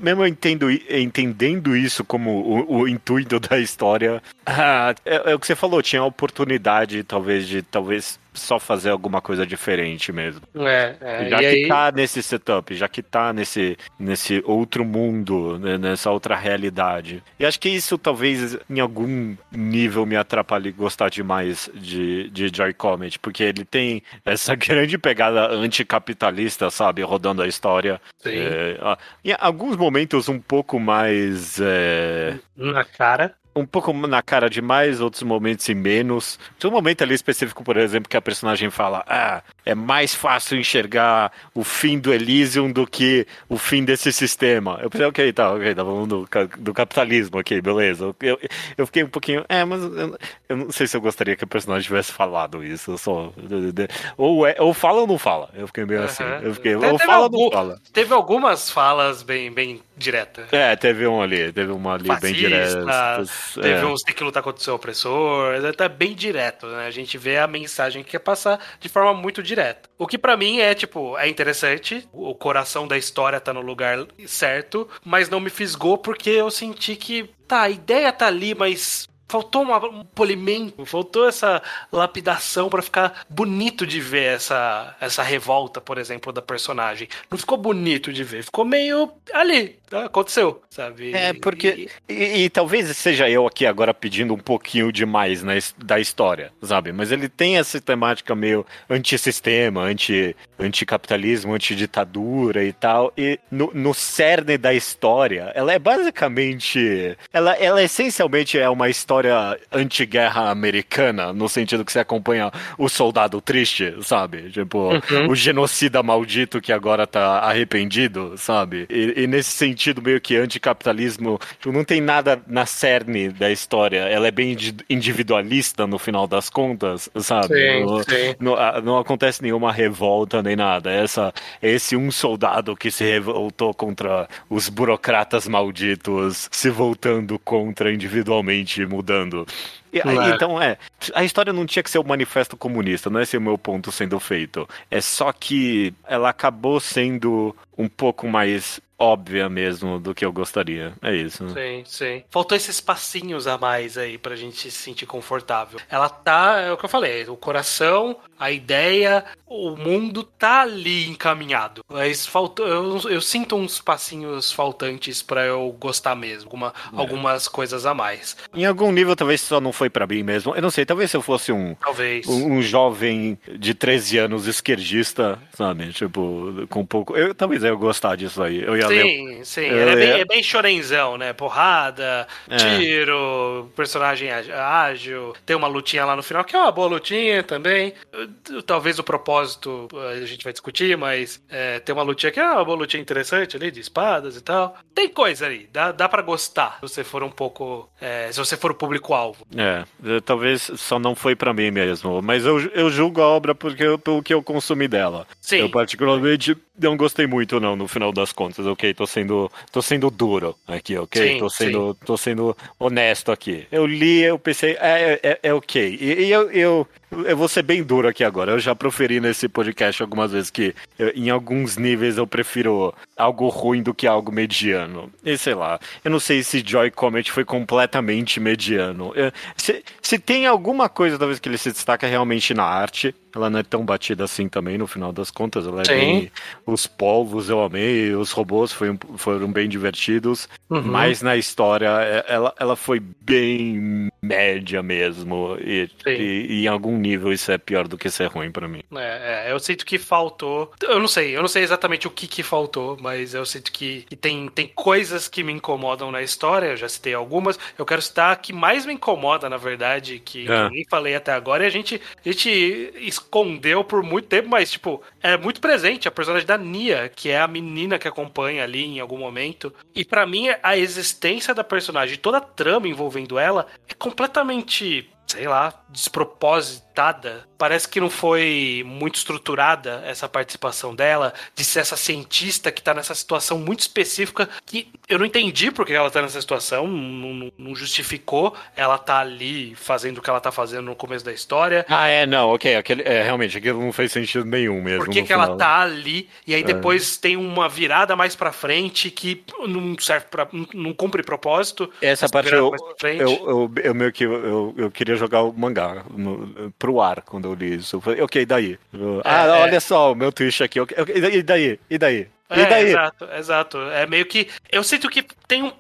mesmo 0.01 0.27
entendo, 0.27 0.71
entendendo 0.71 1.77
isso 1.77 2.05
como 2.05 2.31
o, 2.31 2.81
o 2.81 2.89
intuito 2.89 3.41
da 3.41 3.59
história, 3.59 4.23
ah, 4.45 4.95
é, 5.05 5.33
é 5.33 5.35
o 5.35 5.39
que 5.39 5.47
você 5.47 5.55
falou, 5.55 5.83
tinha 5.83 6.03
a 6.03 6.07
oportunidade, 6.07 7.03
talvez, 7.05 7.47
de 7.47 7.63
talvez 7.63 8.21
só 8.33 8.59
fazer 8.59 8.91
alguma 8.91 9.21
coisa 9.21 9.47
diferente 9.47 10.13
mesmo. 10.13 10.43
É, 10.55 10.97
é, 11.01 11.29
Já 11.29 11.37
e 11.37 11.41
que 11.41 11.47
aí... 11.47 11.69
tá 11.69 11.93
nesse 11.93 12.23
setup, 12.23 12.75
já 12.75 12.89
que 12.89 13.03
tá 13.03 13.33
nesse, 13.33 13.77
nesse 13.99 14.43
outro 14.47 14.85
mundo, 14.85 15.59
né, 15.59 15.79
nessa 15.79 16.11
outra 16.11 16.37
realidade. 16.37 17.23
E 17.39 17.45
acho 17.45 17.61
que 17.61 17.69
isso 17.69 17.99
talvez 17.99 18.59
em 18.69 18.81
algum 18.81 19.37
nível 19.51 20.07
me 20.07 20.17
atrapalhe 20.17 20.73
gostar 20.73 21.11
demais 21.11 21.71
de, 21.75 22.31
de 22.31 22.51
Joy 22.55 22.73
Comet, 22.73 23.19
porque 23.19 23.43
ele 23.43 23.65
tem 23.65 24.03
essa 24.25 24.55
grande 24.57 24.97
pegada 24.99 25.49
anticapitalista, 25.51 26.71
sabe, 26.71 27.03
rodando 27.03 27.43
a 27.43 27.49
história. 27.49 28.01
Sim. 28.19 28.31
É, 28.35 28.79
em 29.25 29.35
alguns 29.39 29.77
momentos 29.77 30.29
um 30.29 30.41
pouco 30.41 30.79
mais. 30.79 31.61
é, 31.61 32.39
Na 32.57 32.85
cara. 32.85 33.35
Um 33.55 33.67
pouco 33.67 33.93
na 33.93 34.23
cara 34.23 34.49
demais, 34.49 35.01
outros 35.01 35.23
momentos 35.23 35.69
em 35.69 35.75
menos. 35.75 36.39
Tem 36.59 36.71
um 36.71 36.73
momento 36.73 37.03
ali 37.03 37.15
específico, 37.15 37.63
por 37.63 37.77
exemplo, 37.77 38.09
que 38.09 38.17
a 38.17 38.23
personagem 38.23 38.71
fala: 38.71 39.05
Ah, 39.07 39.43
é 39.67 39.75
mais 39.75 40.15
fácil 40.15 40.59
enxergar 40.59 41.31
o 41.55 41.63
fim 41.63 41.99
do 41.99 42.13
Elysium 42.13 42.71
do 42.73 42.87
que 42.87 43.27
o 43.49 43.57
fim 43.59 43.85
desse 43.85 44.13
sistema. 44.13 44.79
Eu 44.83 44.89
pensei, 44.91 45.07
ok, 45.07 45.33
tá, 45.33 45.53
ok, 45.53 45.75
tá 45.75 45.85
falando 45.85 46.21
do, 46.23 46.27
ca- 46.29 46.49
do 46.59 46.73
capitalismo, 46.75 47.39
ok, 47.39 47.61
beleza. 47.61 48.15
Eu, 48.21 48.39
eu 48.77 48.87
fiquei 48.87 49.05
um 49.05 49.09
pouquinho. 49.09 49.45
É, 49.49 49.65
mas 49.65 49.83
eu, 49.83 50.19
eu 50.49 50.57
não 50.57 50.73
sei 50.73 50.87
se 50.87 50.97
eu 50.97 51.01
gostaria 51.01 51.37
que 51.37 51.45
a 51.45 51.47
personagem 51.47 51.85
tivesse 51.87 52.11
falado 52.13 52.65
isso. 52.65 52.97
Só, 52.99 53.33
ou, 54.17 54.47
é, 54.47 54.57
ou 54.59 54.73
fala 54.75 55.01
ou 55.01 55.07
não 55.07 55.19
fala. 55.19 55.51
Eu 55.55 55.67
fiquei 55.67 55.85
meio 55.85 56.03
assim. 56.03 56.23
Aham. 56.23 56.41
Eu 56.43 56.55
fiquei, 56.55 56.75
ou 56.75 56.99
fala 56.99 57.17
ou 57.19 57.23
algum- 57.25 57.45
não 57.45 57.51
fala. 57.53 57.79
Teve 57.93 58.15
algumas 58.15 58.71
falas 58.71 59.23
bem, 59.23 59.53
bem 59.53 59.83
diretas. 59.97 60.53
É, 60.53 60.75
teve 60.77 61.07
um 61.07 61.21
ali, 61.21 61.53
teve 61.53 61.73
uma 61.73 61.95
ali 61.95 62.05
bem 62.05 62.17
Fascista, 62.17 62.37
direta. 62.37 63.25
Teve 63.55 63.81
é. 63.81 63.87
uns 63.87 64.03
tem 64.03 64.15
que 64.15 64.25
lutar 64.25 64.43
contra 64.43 64.61
o 64.61 64.65
seu 64.65 64.75
opressor, 64.75 65.55
é 65.55 65.73
tá 65.73 65.89
bem 65.89 66.15
direto, 66.15 66.67
né? 66.67 66.87
A 66.87 66.91
gente 66.91 67.19
vê 67.19 67.39
a 67.39 67.47
mensagem 67.47 68.03
que 68.03 68.13
quer 68.13 68.19
passar 68.19 68.59
de 68.81 68.89
forma 68.89 69.15
muito 69.15 69.43
direta. 69.43 69.89
O 69.99 70.07
que 70.07 70.19
pra 70.19 70.37
mim 70.37 70.61
é, 70.61 70.75
tipo, 70.75 71.17
é 71.19 71.29
interessante, 71.29 72.09
o 72.13 72.35
coração 72.35 72.89
da 72.89 72.97
história 72.97 73.41
tá 73.41 73.53
no 73.53 73.61
lugar 73.61 74.07
certo, 74.27 74.89
mas 75.05 75.29
não 75.29 75.41
me 75.41 75.51
fisgou 75.51 75.99
porque 75.99 76.31
eu 76.31 76.51
senti 76.51 76.97
que, 76.97 77.31
tá, 77.47 77.63
a 77.63 77.71
ideia 77.71 78.13
tá 78.13 78.27
ali, 78.27 78.55
mas 78.55 79.09
faltou 79.33 79.63
uma- 79.63 79.83
um 79.89 80.05
polimento, 80.05 80.85
faltou 80.85 81.27
essa 81.27 81.63
lapidação 81.91 82.69
pra 82.69 82.83
ficar 82.83 83.25
bonito 83.31 83.87
de 83.87 83.99
ver 83.99 84.35
essa, 84.35 84.95
essa 85.01 85.23
revolta, 85.23 85.81
por 85.81 85.97
exemplo, 85.97 86.33
da 86.33 86.43
personagem. 86.43 87.09
Não 87.31 87.39
ficou 87.39 87.57
bonito 87.57 88.13
de 88.13 88.23
ver, 88.23 88.45
ficou 88.45 88.63
meio 88.65 89.11
ali, 89.33 89.79
tá? 89.89 90.05
aconteceu, 90.05 90.61
sabe? 90.69 91.15
É, 91.15 91.33
porque. 91.33 91.89
E, 92.07 92.45
e 92.45 92.51
talvez 92.51 92.95
seja 92.95 93.29
eu 93.31 93.47
aqui 93.47 93.65
agora 93.65 93.95
pedindo 93.95 94.35
um 94.35 94.39
pouquinho 94.39 94.93
demais 94.93 95.43
his- 95.43 95.75
da 95.79 95.99
história, 95.99 96.53
sabe? 96.63 96.93
Mas 96.93 97.11
ele 97.11 97.29
tem 97.29 97.57
essa 97.57 97.81
temática 97.81 98.35
meio 98.35 98.67
antissistema, 98.91 99.81
anti, 99.83 100.37
anticapitalismo, 100.59 101.55
antiditadura 101.55 102.63
e 102.65 102.73
tal. 102.73 103.13
E 103.17 103.39
no, 103.51 103.71
no 103.73 103.95
cerne 103.95 104.59
da 104.59 104.75
história, 104.75 105.51
ela 105.55 105.73
é 105.73 105.79
basicamente. 105.79 107.17
Ela, 107.33 107.55
ela 107.55 107.83
essencialmente 107.83 108.59
é 108.59 108.69
uma 108.69 108.89
história 108.91 109.22
anti-guerra 109.71 110.51
americana, 110.51 111.33
no 111.33 111.49
sentido 111.49 111.85
que 111.85 111.93
você 111.93 112.01
acompanha 112.01 112.51
o 112.79 112.89
soldado 112.89 113.41
triste, 113.41 113.95
sabe? 114.03 114.51
Tipo, 114.51 114.99
o 115.25 115.35
genocida 115.35 116.03
maldito 116.03 116.61
que 116.61 116.73
agora 116.73 117.07
tá 117.07 117.39
arrependido, 117.41 118.35
sabe? 118.37 118.87
E, 118.91 119.23
e 119.23 119.27
nesse 119.27 119.51
sentido, 119.51 120.03
meio 120.03 120.21
que 120.21 120.37
anticapitalismo, 120.37 121.39
tipo, 121.59 121.73
não 121.73 121.85
tem 121.85 122.01
nada 122.01 122.43
na 122.47 122.67
cerne 122.67 123.29
da 123.31 123.51
história. 123.51 124.01
Ela 124.09 124.29
é 124.29 124.31
bem 124.31 124.53
indi- 124.53 124.77
individualista 124.89 125.87
no 125.87 125.99
final 125.99 126.27
das 126.27 126.49
contas, 126.51 127.09
sabe? 127.21 127.55
Sim, 127.55 127.85
não, 127.85 128.03
sim. 128.03 128.35
Ah, 128.59 128.81
não 128.81 128.99
acontece 128.99 129.43
nenhuma 129.43 129.73
revolta 129.73 130.43
nem 130.43 130.57
nada. 130.57 130.91
Essa, 130.91 131.33
esse 131.61 131.97
um 131.97 132.11
soldado 132.11 132.77
que 132.77 132.91
se 132.91 133.05
revoltou 133.05 133.73
contra 133.75 134.29
os 134.49 134.69
burocratas 134.69 135.47
malditos, 135.49 136.49
se 136.51 136.71
voltando 136.71 137.39
contra 137.39 137.93
individualmente, 137.93 138.85
mudando. 138.87 139.12
E, 139.93 140.05
Não 140.05 140.23
é. 140.23 140.31
Então, 140.31 140.63
é, 140.63 140.79
a 141.15 141.23
história 141.23 141.53
não 141.53 141.67
tinha 141.67 141.83
que 141.83 141.91
ser 141.91 141.99
o 141.99 142.05
manifesto 142.05 142.57
comunista, 142.57 143.11
não 143.11 143.21
é 143.21 143.25
esse 143.25 143.37
o 143.37 143.41
meu 143.41 143.59
ponto 143.59 143.93
sendo 143.93 144.19
feito. 144.19 144.67
É 144.91 145.01
só 145.01 145.33
que 145.33 145.93
ela 146.07 146.31
acabou 146.31 146.81
sendo 146.81 147.55
um 147.77 147.89
pouco 147.89 148.27
mais 148.27 148.81
óbvia 149.03 149.49
mesmo 149.49 149.99
do 149.99 150.15
que 150.15 150.25
eu 150.25 150.33
gostaria. 150.33 150.93
É 151.03 151.15
isso. 151.15 151.49
Sim, 151.51 151.83
sim. 151.85 152.23
Faltou 152.31 152.57
esses 152.57 152.81
passinhos 152.81 153.49
a 153.49 153.59
mais 153.59 153.99
aí 153.99 154.17
pra 154.17 154.37
gente 154.37 154.71
se 154.71 154.71
sentir 154.71 155.07
confortável. 155.07 155.81
Ela 155.91 156.09
tá, 156.09 156.61
é 156.61 156.73
o 156.73 156.77
que 156.77 156.85
eu 156.85 156.89
falei, 156.89 157.25
o 157.29 157.37
coração, 157.37 158.17
a 158.43 158.51
ideia, 158.51 159.25
o 159.47 159.77
mundo 159.77 160.25
tá 160.25 160.63
ali 160.63 161.09
encaminhado. 161.09 161.85
Mas 161.89 162.27
faltou, 162.27 162.67
eu, 162.67 163.01
eu 163.09 163.21
sinto 163.21 163.55
uns 163.55 163.81
passinhos 163.81 164.51
faltantes 164.51 165.23
pra 165.23 165.45
eu 165.47 165.75
gostar 165.79 166.17
mesmo, 166.17 166.47
alguma, 166.47 166.75
algumas 166.93 167.47
coisas 167.47 167.87
a 167.87 167.95
mais. 167.95 168.37
Em 168.53 168.65
algum 168.67 168.91
nível, 168.91 169.15
talvez 169.15 169.41
só 169.41 169.61
não 169.61 169.73
foi 169.73 169.89
pra 169.89 170.07
mim 170.07 170.23
mesmo. 170.25 170.55
Eu 170.57 170.63
não 170.63 170.71
sei, 170.71 170.85
talvez 170.85 171.11
se 171.11 171.17
eu 171.17 171.23
fosse 171.23 171.53
um, 171.53 171.75
Talvez. 171.77 172.27
um, 172.27 172.55
um 172.55 172.63
jovem 172.63 173.39
de 173.59 173.75
13 173.75 174.19
anos 174.19 174.47
esquerdista, 174.49 175.39
sabe? 175.55 175.93
Tipo, 175.93 176.67
com 176.69 176.85
pouco. 176.85 177.17
Eu, 177.17 177.33
talvez 177.35 177.63
eu 177.63 177.79
gostar 177.79 178.17
disso 178.17 178.43
aí. 178.43 178.61
Eu 178.61 178.77
ia 178.77 178.89
ler. 178.89 179.05
Sim, 179.05 179.45
sim. 179.45 179.67
Eu 179.67 179.89
é 179.89 179.95
bem, 179.95 180.11
é 180.21 180.25
bem 180.25 180.43
chorenzão, 180.43 181.17
né? 181.17 181.33
Porrada, 181.33 182.27
É. 182.49 182.57
tiro, 182.57 183.71
personagem 183.77 184.31
ágil. 184.31 185.33
Tem 185.47 185.55
uma 185.55 185.69
lutinha 185.69 186.05
lá 186.05 186.17
no 186.17 186.23
final, 186.23 186.43
que 186.45 186.57
é 186.57 186.59
uma 186.59 186.73
boa 186.73 186.89
lutinha 186.89 187.43
também. 187.43 187.95
Talvez 188.67 188.99
o 188.99 189.03
propósito 189.03 189.89
uh, 189.93 189.99
a 190.23 190.27
gente 190.27 190.45
vai 190.45 190.53
discutir, 190.53 190.97
mas 190.97 191.43
é, 191.49 191.81
tem 191.81 191.95
uma 191.95 192.03
lutinha 192.03 192.33
que 192.33 192.41
é 192.41 192.45
uma 192.45 192.75
lutinha 192.75 193.01
interessante 193.01 193.57
ali, 193.57 193.71
de 193.71 193.81
espadas 193.81 194.37
e 194.37 194.41
tal. 194.41 194.77
Tem 194.95 195.09
coisa 195.09 195.47
ali, 195.47 195.69
dá, 195.73 195.93
dá 195.93 196.09
pra 196.09 196.23
gostar 196.23 196.77
se 196.77 196.83
você 196.83 197.05
for 197.05 197.23
um 197.23 197.31
pouco. 197.31 197.89
é, 198.01 198.31
se 198.33 198.39
você 198.39 198.57
for 198.57 198.71
o 198.71 198.75
público-alvo. 198.75 199.47
É, 199.57 199.85
eh, 200.05 200.21
talvez 200.21 200.71
só 200.77 200.99
não 200.99 201.15
foi 201.15 201.35
pra 201.35 201.53
mim 201.53 201.71
mesmo. 201.71 202.21
Mas 202.23 202.45
eu, 202.45 202.61
eu 202.71 202.91
julgo 202.91 203.21
a 203.21 203.27
obra 203.27 203.55
porque 203.55 203.83
eu, 203.83 203.99
pelo 203.99 204.23
que 204.23 204.35
eu 204.35 204.43
consumi 204.43 204.89
dela. 204.89 205.27
Sim. 205.41 205.59
Eu 205.59 205.71
particularmente 205.71 206.57
não 206.79 206.97
gostei 206.97 207.27
muito, 207.27 207.61
não, 207.61 207.77
no 207.77 207.87
final 207.87 208.13
das 208.13 208.33
contas, 208.33 208.67
ok? 208.67 208.95
Tô 208.95 209.07
sendo, 209.07 209.51
tô 209.71 209.83
sendo 209.83 210.11
duro 210.11 210.57
aqui, 210.67 210.97
ok? 210.97 211.35
Sim, 211.35 211.39
tô, 211.39 211.51
sendo, 211.51 211.95
tô 211.95 212.17
sendo 212.17 212.57
honesto 212.79 213.31
aqui. 213.31 213.67
Eu 213.71 213.87
li, 213.87 214.23
eu 214.23 214.39
pensei, 214.39 214.77
é, 214.81 215.21
é, 215.23 215.39
é 215.43 215.55
ok. 215.55 215.99
E, 216.01 216.25
e 216.25 216.31
eu, 216.31 216.51
eu, 216.51 216.89
eu 217.27 217.37
vou 217.37 217.49
ser 217.49 217.63
bem 217.63 217.83
duro 217.83 218.09
aqui 218.09 218.25
agora. 218.25 218.53
Eu 218.53 218.59
já 218.59 218.75
proferi 218.75 219.21
nesse 219.21 219.49
podcast 219.49 220.03
algumas 220.03 220.33
vezes 220.33 220.51
que 220.51 220.75
eu- 220.99 221.13
em 221.15 221.31
alguns 221.31 221.77
níveis 221.77 222.17
eu 222.17 222.27
prefiro 222.27 222.95
algo 223.17 223.49
ruim 223.49 223.83
do 223.83 223.95
que 223.95 224.07
algo 224.07 224.33
mediano. 224.33 225.13
E 225.25 225.37
sei 225.37 225.55
lá, 225.55 225.79
eu 226.05 226.11
não 226.11 226.19
sei 226.21 226.43
se 226.43 226.63
Joy 226.67 226.91
Comet 226.91 227.31
foi 227.31 227.45
completamente 227.45 228.41
mediano. 228.41 229.13
Eu- 229.15 229.33
se, 229.57 229.85
se 230.01 230.19
tem 230.19 230.47
alguma 230.47 230.89
coisa, 230.89 231.19
talvez, 231.19 231.39
que 231.39 231.49
ele 231.49 231.59
se 231.59 231.71
destaca 231.71 232.07
realmente 232.07 232.55
na 232.55 232.65
arte, 232.65 233.15
ela 233.35 233.49
não 233.51 233.59
é 233.59 233.63
tão 233.63 233.85
batida 233.85 234.25
assim 234.25 234.49
também, 234.49 234.77
no 234.79 234.87
final 234.87 235.13
das 235.13 235.31
contas. 235.31 235.67
Ela 235.67 235.83
é 235.83 235.87
bem. 235.87 236.33
Os 236.67 236.87
povos 236.87 237.49
eu 237.49 237.63
amei, 237.63 238.15
os 238.15 238.31
robôs 238.33 238.73
foi- 238.73 238.97
foram 239.17 239.51
bem 239.53 239.69
divertidos, 239.69 240.49
Uhum. 240.71 240.83
mas 240.83 241.23
na 241.23 241.37
história 241.37 241.89
é- 242.01 242.25
ela, 242.29 242.55
ela 242.59 242.77
foi 242.77 243.01
bem 243.01 244.11
média 244.23 244.83
mesmo. 244.83 245.57
E, 245.61 245.89
e- 246.07 246.63
em 246.65 246.69
algum 246.69 246.97
nível 246.97 247.33
isso 247.33 247.51
é 247.51 247.59
pior 247.59 247.89
do 247.89 247.99
que 247.99 248.11
ser 248.11 248.27
ruim 248.27 248.51
pra 248.51 248.69
mim. 248.69 248.83
É, 248.95 249.47
é, 249.49 249.53
eu 249.53 249.59
sinto 249.59 249.85
que 249.85 249.99
faltou. 249.99 250.73
Eu 250.83 250.99
não 251.01 251.09
sei, 251.09 251.37
eu 251.37 251.41
não 251.41 251.49
sei 251.49 251.63
exatamente 251.63 252.07
o 252.07 252.11
que 252.11 252.27
que 252.27 252.43
faltou, 252.43 252.97
mas 253.01 253.35
eu 253.35 253.45
sinto 253.45 253.73
que, 253.73 254.03
que 254.09 254.17
tem, 254.17 254.49
tem 254.49 254.69
coisas 254.69 255.29
que 255.29 255.43
me 255.43 255.53
incomodam 255.53 256.11
na 256.11 256.23
história. 256.23 256.67
Eu 256.69 256.77
já 256.77 256.89
citei 256.89 257.15
algumas. 257.15 257.59
Eu 257.79 257.85
quero 257.85 258.03
citar 258.03 258.33
a 258.33 258.37
que 258.37 258.53
mais 258.53 258.87
me 258.87 258.93
incomoda, 258.95 259.49
na 259.49 259.57
verdade, 259.57 260.21
que, 260.25 260.51
É. 260.51 260.67
eu 260.67 260.71
nem 260.71 260.85
falei 260.89 261.15
até 261.15 261.33
agora, 261.33 261.65
e 261.65 261.67
a 261.67 261.71
gente, 261.71 262.01
a 262.25 262.29
gente 262.29 262.93
escondeu 263.23 263.83
por 263.85 264.03
muito 264.03 264.29
tempo, 264.29 264.49
mas, 264.49 264.71
tipo, 264.71 265.03
é 265.23 265.37
muito 265.37 265.61
presente 265.61 266.09
a 266.09 266.11
personagem 266.11 266.47
da 266.47 266.59
Nia, 266.59 267.11
que 267.15 267.31
é 267.31 267.41
a 267.41 267.49
menina 267.49 267.99
que 267.99 268.09
acompanha 268.09 268.65
ali 268.65 268.85
em 268.85 269.01
algum 269.01 269.19
momento. 269.19 269.73
E 269.95 270.05
pra 270.05 270.27
mim, 270.27 270.49
a 270.63 270.77
existência 270.77 271.55
da 271.55 271.65
personagem, 271.65 272.19
toda 272.19 272.39
a 272.39 272.43
trama 272.43 272.89
envolvendo 272.89 273.39
ela, 273.39 273.67
é 273.89 273.95
completamente 273.95 275.09
sei 275.27 275.49
lá, 275.49 275.73
despropositada. 275.89 277.45
Parece 277.57 277.89
que 277.89 278.01
não 278.01 278.11
foi 278.11 278.83
muito 278.85 279.15
estruturada 279.17 280.03
essa 280.05 280.29
participação 280.29 280.95
dela, 280.95 281.33
de 281.55 281.65
ser 281.65 281.81
essa 281.81 281.97
cientista 281.97 282.73
que 282.73 282.83
tá 282.83 282.93
nessa 282.93 283.15
situação 283.15 283.59
muito 283.59 283.81
específica, 283.81 284.49
que 284.67 284.89
eu 285.09 285.19
não 285.19 285.25
entendi 285.27 285.71
porque 285.71 285.93
ela 285.93 286.11
tá 286.11 286.21
nessa 286.21 286.41
situação, 286.41 286.87
não, 286.87 287.35
não- 287.35 287.53
não 287.57 287.75
justificou 287.75 288.55
ela 288.77 288.99
tá 288.99 289.19
ali 289.21 289.75
fazendo 289.75 290.19
o 290.19 290.23
que 290.23 290.29
ela 290.29 290.41
tá 290.41 290.51
fazendo 290.51 290.83
no 290.83 290.97
começo 290.97 291.25
da 291.25 291.33
história. 291.33 291.87
Ah, 291.89 292.09
é, 292.09 292.27
não, 292.27 292.51
ok. 292.53 292.75
Aquele, 292.77 293.03
é, 293.03 293.23
realmente, 293.23 293.57
aquilo 293.57 293.81
não 293.81 293.93
fez 293.93 294.11
sentido 294.13 294.45
nenhum 294.45 294.83
mesmo. 294.83 295.05
Por 295.05 295.13
que, 295.13 295.23
que 295.23 295.33
ela 295.33 295.57
tá 295.57 295.81
ali 295.81 296.29
e 296.47 296.55
aí 296.55 296.63
depois 296.65 297.17
tem 297.17 297.37
uma 297.37 297.69
virada 297.69 298.17
mais 298.17 298.35
pra 298.35 298.53
frente 298.53 299.11
que 299.11 299.45
não 299.67 299.97
serve 299.99 300.27
para 300.31 300.49
não 300.75 300.93
cumpre 300.93 301.23
propósito. 301.23 301.91
Essa 302.01 302.29
parte 302.29 302.53
eu, 302.53 302.71
pra 302.99 303.13
eu, 303.15 303.29
eu, 303.31 303.73
eu 303.83 303.95
meio 303.95 304.13
que 304.13 304.25
eu, 304.25 304.75
eu 304.77 304.91
queria 304.91 305.12
jogar 305.17 305.43
o 305.43 305.53
mangá 305.53 306.05
no, 306.11 306.73
pro 306.79 307.01
ar 307.01 307.23
quando 307.23 307.47
eu 307.49 307.55
li 307.55 307.77
isso. 307.77 307.97
Eu 307.97 308.01
falei, 308.01 308.21
ok, 308.23 308.43
e 308.43 308.47
daí? 308.47 308.79
Eu, 308.93 309.21
ah, 309.25 309.47
é. 309.47 309.51
olha 309.51 309.81
só 309.81 310.13
o 310.13 310.15
meu 310.15 310.33
twist 310.33 310.63
aqui. 310.63 310.81
ok, 310.81 310.97
ok, 311.01 311.15
E 311.17 311.43
daí? 311.43 311.81
E 311.91 311.99
daí? 311.99 312.29
E 312.55 312.61
É, 312.61 312.67
daí? 312.67 312.89
exato, 312.89 313.25
exato. 313.39 313.79
É 313.93 314.07
meio 314.07 314.27
que. 314.27 314.49
Eu 314.71 314.83
sinto 314.85 315.09
que 315.09 315.23
tem 315.49 315.63
um, 315.63 315.73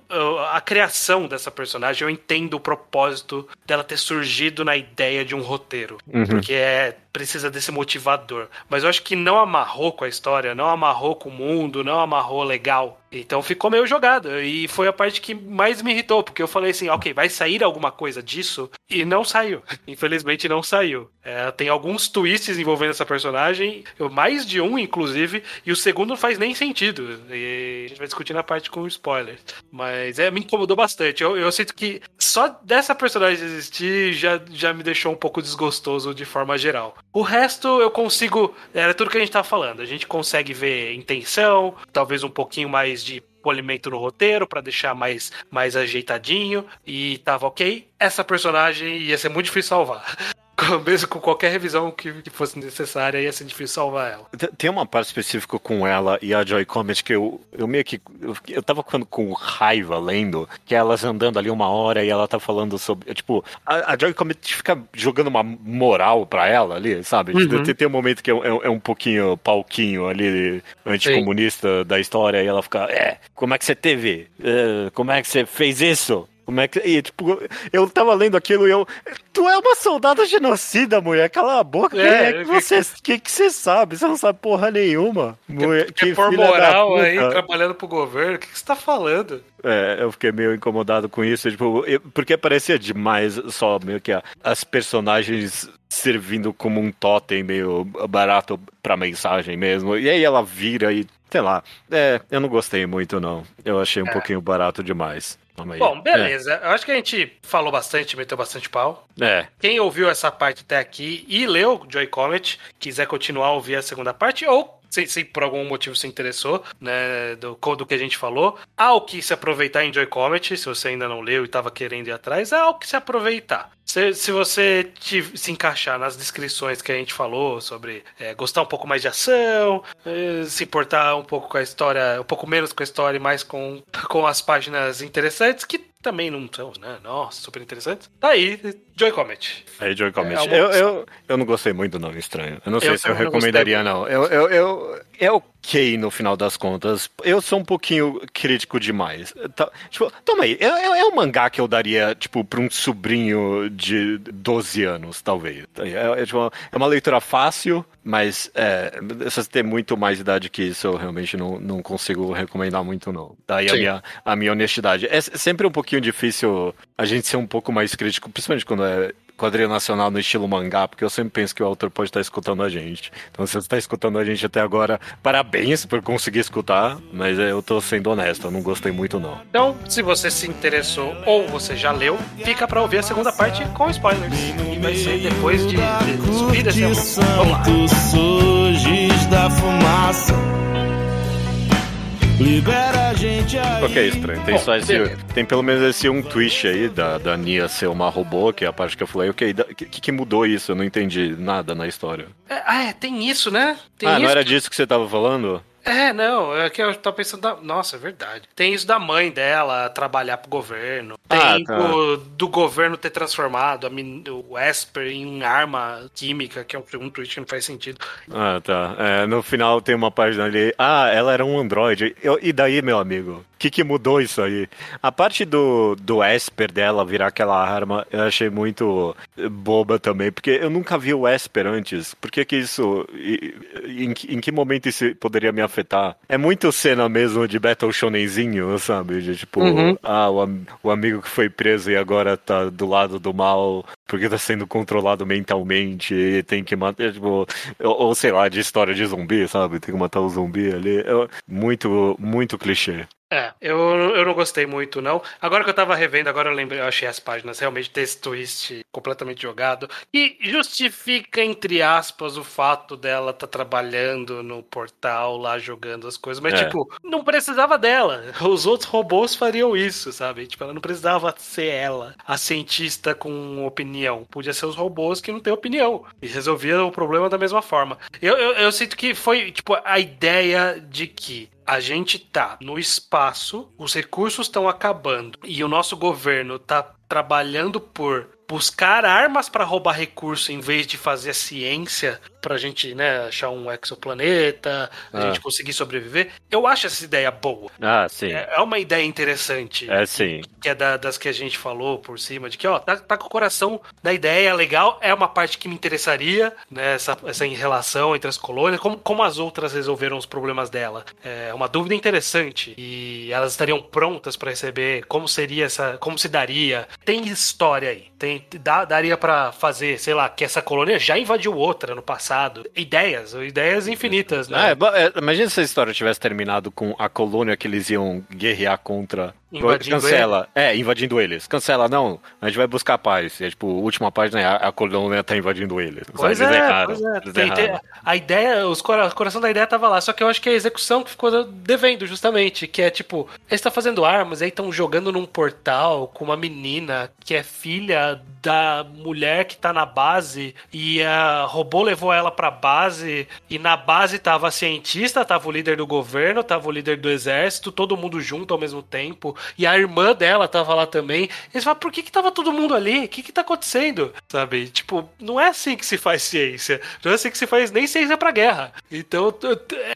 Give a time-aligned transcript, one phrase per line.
[0.50, 5.42] a criação dessa personagem, eu entendo o propósito dela ter surgido na ideia de um
[5.42, 5.98] roteiro.
[6.06, 6.24] Uhum.
[6.26, 8.48] Porque é, precisa desse motivador.
[8.70, 12.00] Mas eu acho que não amarrou com a história, não amarrou com o mundo, não
[12.00, 12.98] amarrou legal.
[13.12, 14.40] Então ficou meio jogado.
[14.40, 17.62] E foi a parte que mais me irritou, porque eu falei assim, ok, vai sair
[17.62, 18.70] alguma coisa disso?
[18.88, 19.62] E não saiu.
[19.86, 21.10] Infelizmente não saiu.
[21.24, 26.16] É, tem alguns twists envolvendo essa personagem, mais de um, inclusive, e o segundo não
[26.16, 27.20] faz nem sentido.
[27.30, 29.40] E a gente vai discutir na parte com spoilers.
[29.70, 31.22] Mas é, me incomodou bastante.
[31.22, 36.14] Eu, eu sinto que só dessa personagem existir já, já me deixou um pouco desgostoso
[36.14, 36.96] de forma geral.
[37.12, 38.54] O resto eu consigo.
[38.74, 39.80] Era tudo que a gente tava falando.
[39.80, 44.94] A gente consegue ver intenção, talvez um pouquinho mais de polimento no roteiro pra deixar
[44.94, 47.88] mais, mais ajeitadinho e tava ok.
[47.98, 50.34] Essa personagem ia ser muito difícil salvar.
[50.86, 54.26] Mesmo com qualquer revisão que, que fosse necessária, ia ser difícil salvar ela.
[54.56, 58.00] Tem- uma parte específica com ela e a Joy Comet que eu, eu meio que.
[58.20, 62.08] Eu, eu tava ficando com raiva lendo, que é elas andando ali uma hora e
[62.08, 63.12] ela tá falando sobre.
[63.14, 67.32] Tipo, a, a Joy Comet fica jogando uma moral pra ela ali, sabe?
[67.32, 67.62] Uhum.
[67.62, 72.42] Tem, tem um momento que é, é- é um pouquinho palquinho ali, anticomunista da história,
[72.42, 72.84] e ela fica.
[72.90, 74.28] É, como é que você teve?
[74.42, 76.28] É, como é que você fez isso?
[76.52, 76.78] Como é que.
[76.80, 77.40] E, tipo,
[77.72, 78.86] eu tava lendo aquilo e eu.
[79.32, 81.30] Tu é uma soldada genocida, mulher.
[81.30, 81.96] Cala a boca.
[81.98, 82.82] É, é que você.
[83.02, 83.96] que, que você sabe?
[83.96, 85.38] Você não sabe porra nenhuma.
[85.48, 88.34] Mulher, que filha da moral aí, trabalhando pro governo?
[88.36, 89.42] O que, que você tá falando?
[89.64, 94.12] É, eu fiquei meio incomodado com isso, tipo, eu- porque parecia demais só meio que
[94.12, 99.96] a- as personagens servindo como um totem meio barato pra mensagem mesmo.
[99.96, 103.44] E aí ela vira e, sei lá, é, eu não gostei muito não.
[103.64, 105.38] Eu achei um pouquinho barato demais.
[105.54, 106.60] Bom, beleza.
[106.62, 109.06] Eu acho que a gente falou bastante, meteu bastante pau.
[109.20, 113.76] É, Quem ouviu essa parte até aqui e leu Joy Comet, quiser continuar a ouvir
[113.76, 117.94] a segunda parte, ou se, se por algum motivo se interessou, né, do, do que
[117.94, 118.58] a gente falou.
[118.76, 121.70] Há o que se aproveitar em Joy Comet, se você ainda não leu e estava
[121.70, 123.72] querendo ir atrás, há o que se aproveitar.
[123.86, 128.62] Se, se você te, se encaixar nas descrições que a gente falou sobre é, gostar
[128.62, 132.46] um pouco mais de ação, é, se importar um pouco com a história, um pouco
[132.46, 136.72] menos com a história e mais com, com as páginas interessantes, que também não são,
[136.80, 136.98] né?
[137.02, 138.10] Nossa, super interessantes.
[138.20, 138.58] Tá aí,
[139.02, 139.64] Joy Comet.
[139.80, 140.48] Aí, Joy Comet.
[140.48, 142.60] É, eu, eu, eu não gostei muito do nome estranho.
[142.64, 144.06] Eu não sei Eu se eu não recomendaria, não.
[144.06, 147.10] Eu, eu, eu, é ok no final das contas.
[147.24, 149.34] Eu sou um pouquinho crítico demais.
[149.54, 152.70] Tá, tipo, toma aí, é, é é um mangá que eu daria, tipo, pra um
[152.70, 155.64] sobrinho de 12 anos, talvez.
[155.78, 160.48] É, é, tipo, é uma leitura fácil, mas é, se você tem muito mais idade
[160.48, 163.36] que isso, eu realmente não, não consigo recomendar muito, não.
[163.46, 165.06] Daí a minha, a minha honestidade.
[165.06, 168.91] É sempre um pouquinho difícil a gente ser um pouco mais crítico, principalmente quando é
[169.42, 172.62] quadrinho nacional no estilo mangá, porque eu sempre penso que o autor pode estar escutando
[172.62, 173.10] a gente.
[173.32, 177.50] Então, se você está escutando a gente até agora, parabéns por conseguir escutar, mas é,
[177.50, 179.40] eu tô sendo honesto, eu não gostei muito, não.
[179.50, 183.64] Então, se você se interessou ou você já leu, fica pra ouvir a segunda parte
[183.74, 184.32] com spoilers.
[184.72, 186.62] E vai ser depois de, de subir.
[187.36, 187.64] Vamos lá.
[188.10, 190.34] Surges da fumaça.
[192.42, 193.84] Libera a gente aí.
[193.84, 194.44] Ok, estranho.
[194.44, 195.16] Tem Bom, só esse.
[195.32, 198.68] Tem pelo menos esse um twist aí da, da Nia ser uma robô, que é
[198.68, 200.72] a parte que eu falei, ok, o que, que mudou isso?
[200.72, 202.26] Eu não entendi nada na história.
[202.48, 203.78] É, ah, é, tem isso, né?
[203.96, 204.22] Tem ah, isso.
[204.22, 205.62] não era disso que você tava falando?
[205.84, 207.40] É, não, é que eu tava pensando.
[207.40, 207.56] Da...
[207.56, 208.42] Nossa, é verdade.
[208.54, 211.16] Tem isso da mãe dela trabalhar pro governo.
[211.28, 211.78] Tem Ah, tá.
[211.80, 216.82] o- do governo ter transformado a min- o Esper em arma química, que é um,
[217.10, 217.98] tweet que não faz sentido.
[218.30, 218.94] Ah, tá.
[218.98, 220.72] É, no final tem uma página ali.
[220.78, 222.14] Ah, ela era um androide.
[222.22, 223.44] Eu- e daí, meu amigo?
[223.54, 224.68] O que, que mudou isso aí?
[225.00, 229.16] A parte do, do Esper dela virar aquela arma, eu achei muito
[229.52, 232.12] boba também, porque eu nunca vi o Esper antes.
[232.14, 233.06] Por que que isso.
[233.86, 236.16] Em, que- em que momento isso poderia me afetar?
[236.28, 239.20] É muito cena mesmo de Battle Shonenzinho, sabe?
[239.22, 239.96] De tipo, Uhum.
[240.02, 243.84] ah, o, am- o amigo que foi preso e agora tá do lado do mal
[244.06, 247.46] porque tá sendo controlado mentalmente e tem que matar, tipo,
[247.80, 249.80] ou, ou sei lá, de história de zumbi, sabe?
[249.80, 250.98] Tem que matar o zumbi ali.
[251.00, 253.06] É muito, muito clichê.
[253.32, 255.22] É, eu, eu não gostei muito, não.
[255.40, 258.18] Agora que eu tava revendo, agora eu lembrei, eu achei as páginas realmente tem esse
[258.20, 259.88] twist completamente jogado.
[260.12, 266.42] E justifica, entre aspas, o fato dela tá trabalhando no portal lá jogando as coisas.
[266.42, 266.64] Mas, É.
[266.66, 268.22] tipo, não precisava dela.
[268.42, 270.46] Os outros robôs fariam isso, sabe?
[270.46, 274.26] Tipo, ela não precisava ser ela, a cientista com opinião.
[274.30, 276.04] Podia ser os robôs que não têm opinião.
[276.20, 277.96] E resolvia o problema da mesma forma.
[278.20, 282.78] Eu, eu, eu sinto que foi, tipo, a ideia de que a gente tá no
[282.78, 289.64] espaço, os recursos estão acabando e o nosso governo tá trabalhando por buscar armas para
[289.64, 295.20] roubar recurso em vez de fazer ciência pra gente, né, achar um exoplaneta, a Ah.
[295.22, 296.30] gente conseguir sobreviver.
[296.50, 297.70] Eu acho essa ideia boa.
[297.80, 298.32] Ah, sim.
[298.32, 300.42] É, é uma ideia interessante É sim.
[300.60, 303.16] que é da- das que a gente falou por cima, de que, ó, tá, tá
[303.16, 307.46] com o coração da ideia, legal, é uma parte que me interessaria, né, essa, essa
[307.46, 311.04] em relação entre as colônias, como, como as outras resolveram os problemas dela.
[311.24, 316.28] É uma dúvida interessante, e elas estariam prontas para receber, como seria essa, como se
[316.28, 316.88] daria.
[317.04, 321.56] Tem história aí, tem, dá- daria para fazer, sei lá, que essa colônia já invadiu
[321.56, 322.31] outra no passado.
[322.76, 324.74] Ideias, ideias infinitas, é, né?
[324.74, 328.78] bo- é, imagina se a história tivesse terminado com a colônia que eles iam guerrear
[328.78, 329.34] contra.
[329.52, 330.48] Invadindo Cancela.
[330.54, 331.46] É, invadindo eles.
[331.46, 332.18] Cancela, não.
[332.40, 333.38] A gente vai buscar paz.
[333.40, 336.04] E é, tipo, a última página é a, a colônia tá invadindo eles.
[336.14, 336.86] Pois eles é, erraram.
[336.94, 337.16] pois é.
[337.18, 337.80] Eles Tem- tem- erraram.
[338.04, 340.48] a ideia, os cora- o coração da ideia tava lá, só que eu acho que
[340.48, 342.66] é a execução que ficou devendo, justamente.
[342.66, 347.10] Que é tipo, eles estão fazendo armas, aí estão jogando num portal com uma menina
[347.24, 352.50] que é filha da mulher que tá na base e a robô levou ela pra
[352.50, 356.96] base e na base tava a cientista, tava o líder do governo, tava o líder
[356.96, 361.28] do exército, todo mundo junto ao mesmo tempo e a irmã dela tava lá também.
[361.52, 363.04] Eles falam, por que que tava todo mundo ali?
[363.04, 364.12] O que que tá acontecendo?
[364.28, 364.68] Sabe?
[364.68, 366.80] Tipo, não é assim que se faz ciência.
[367.04, 368.72] Não é assim que se faz nem ciência pra guerra.
[368.90, 369.34] Então,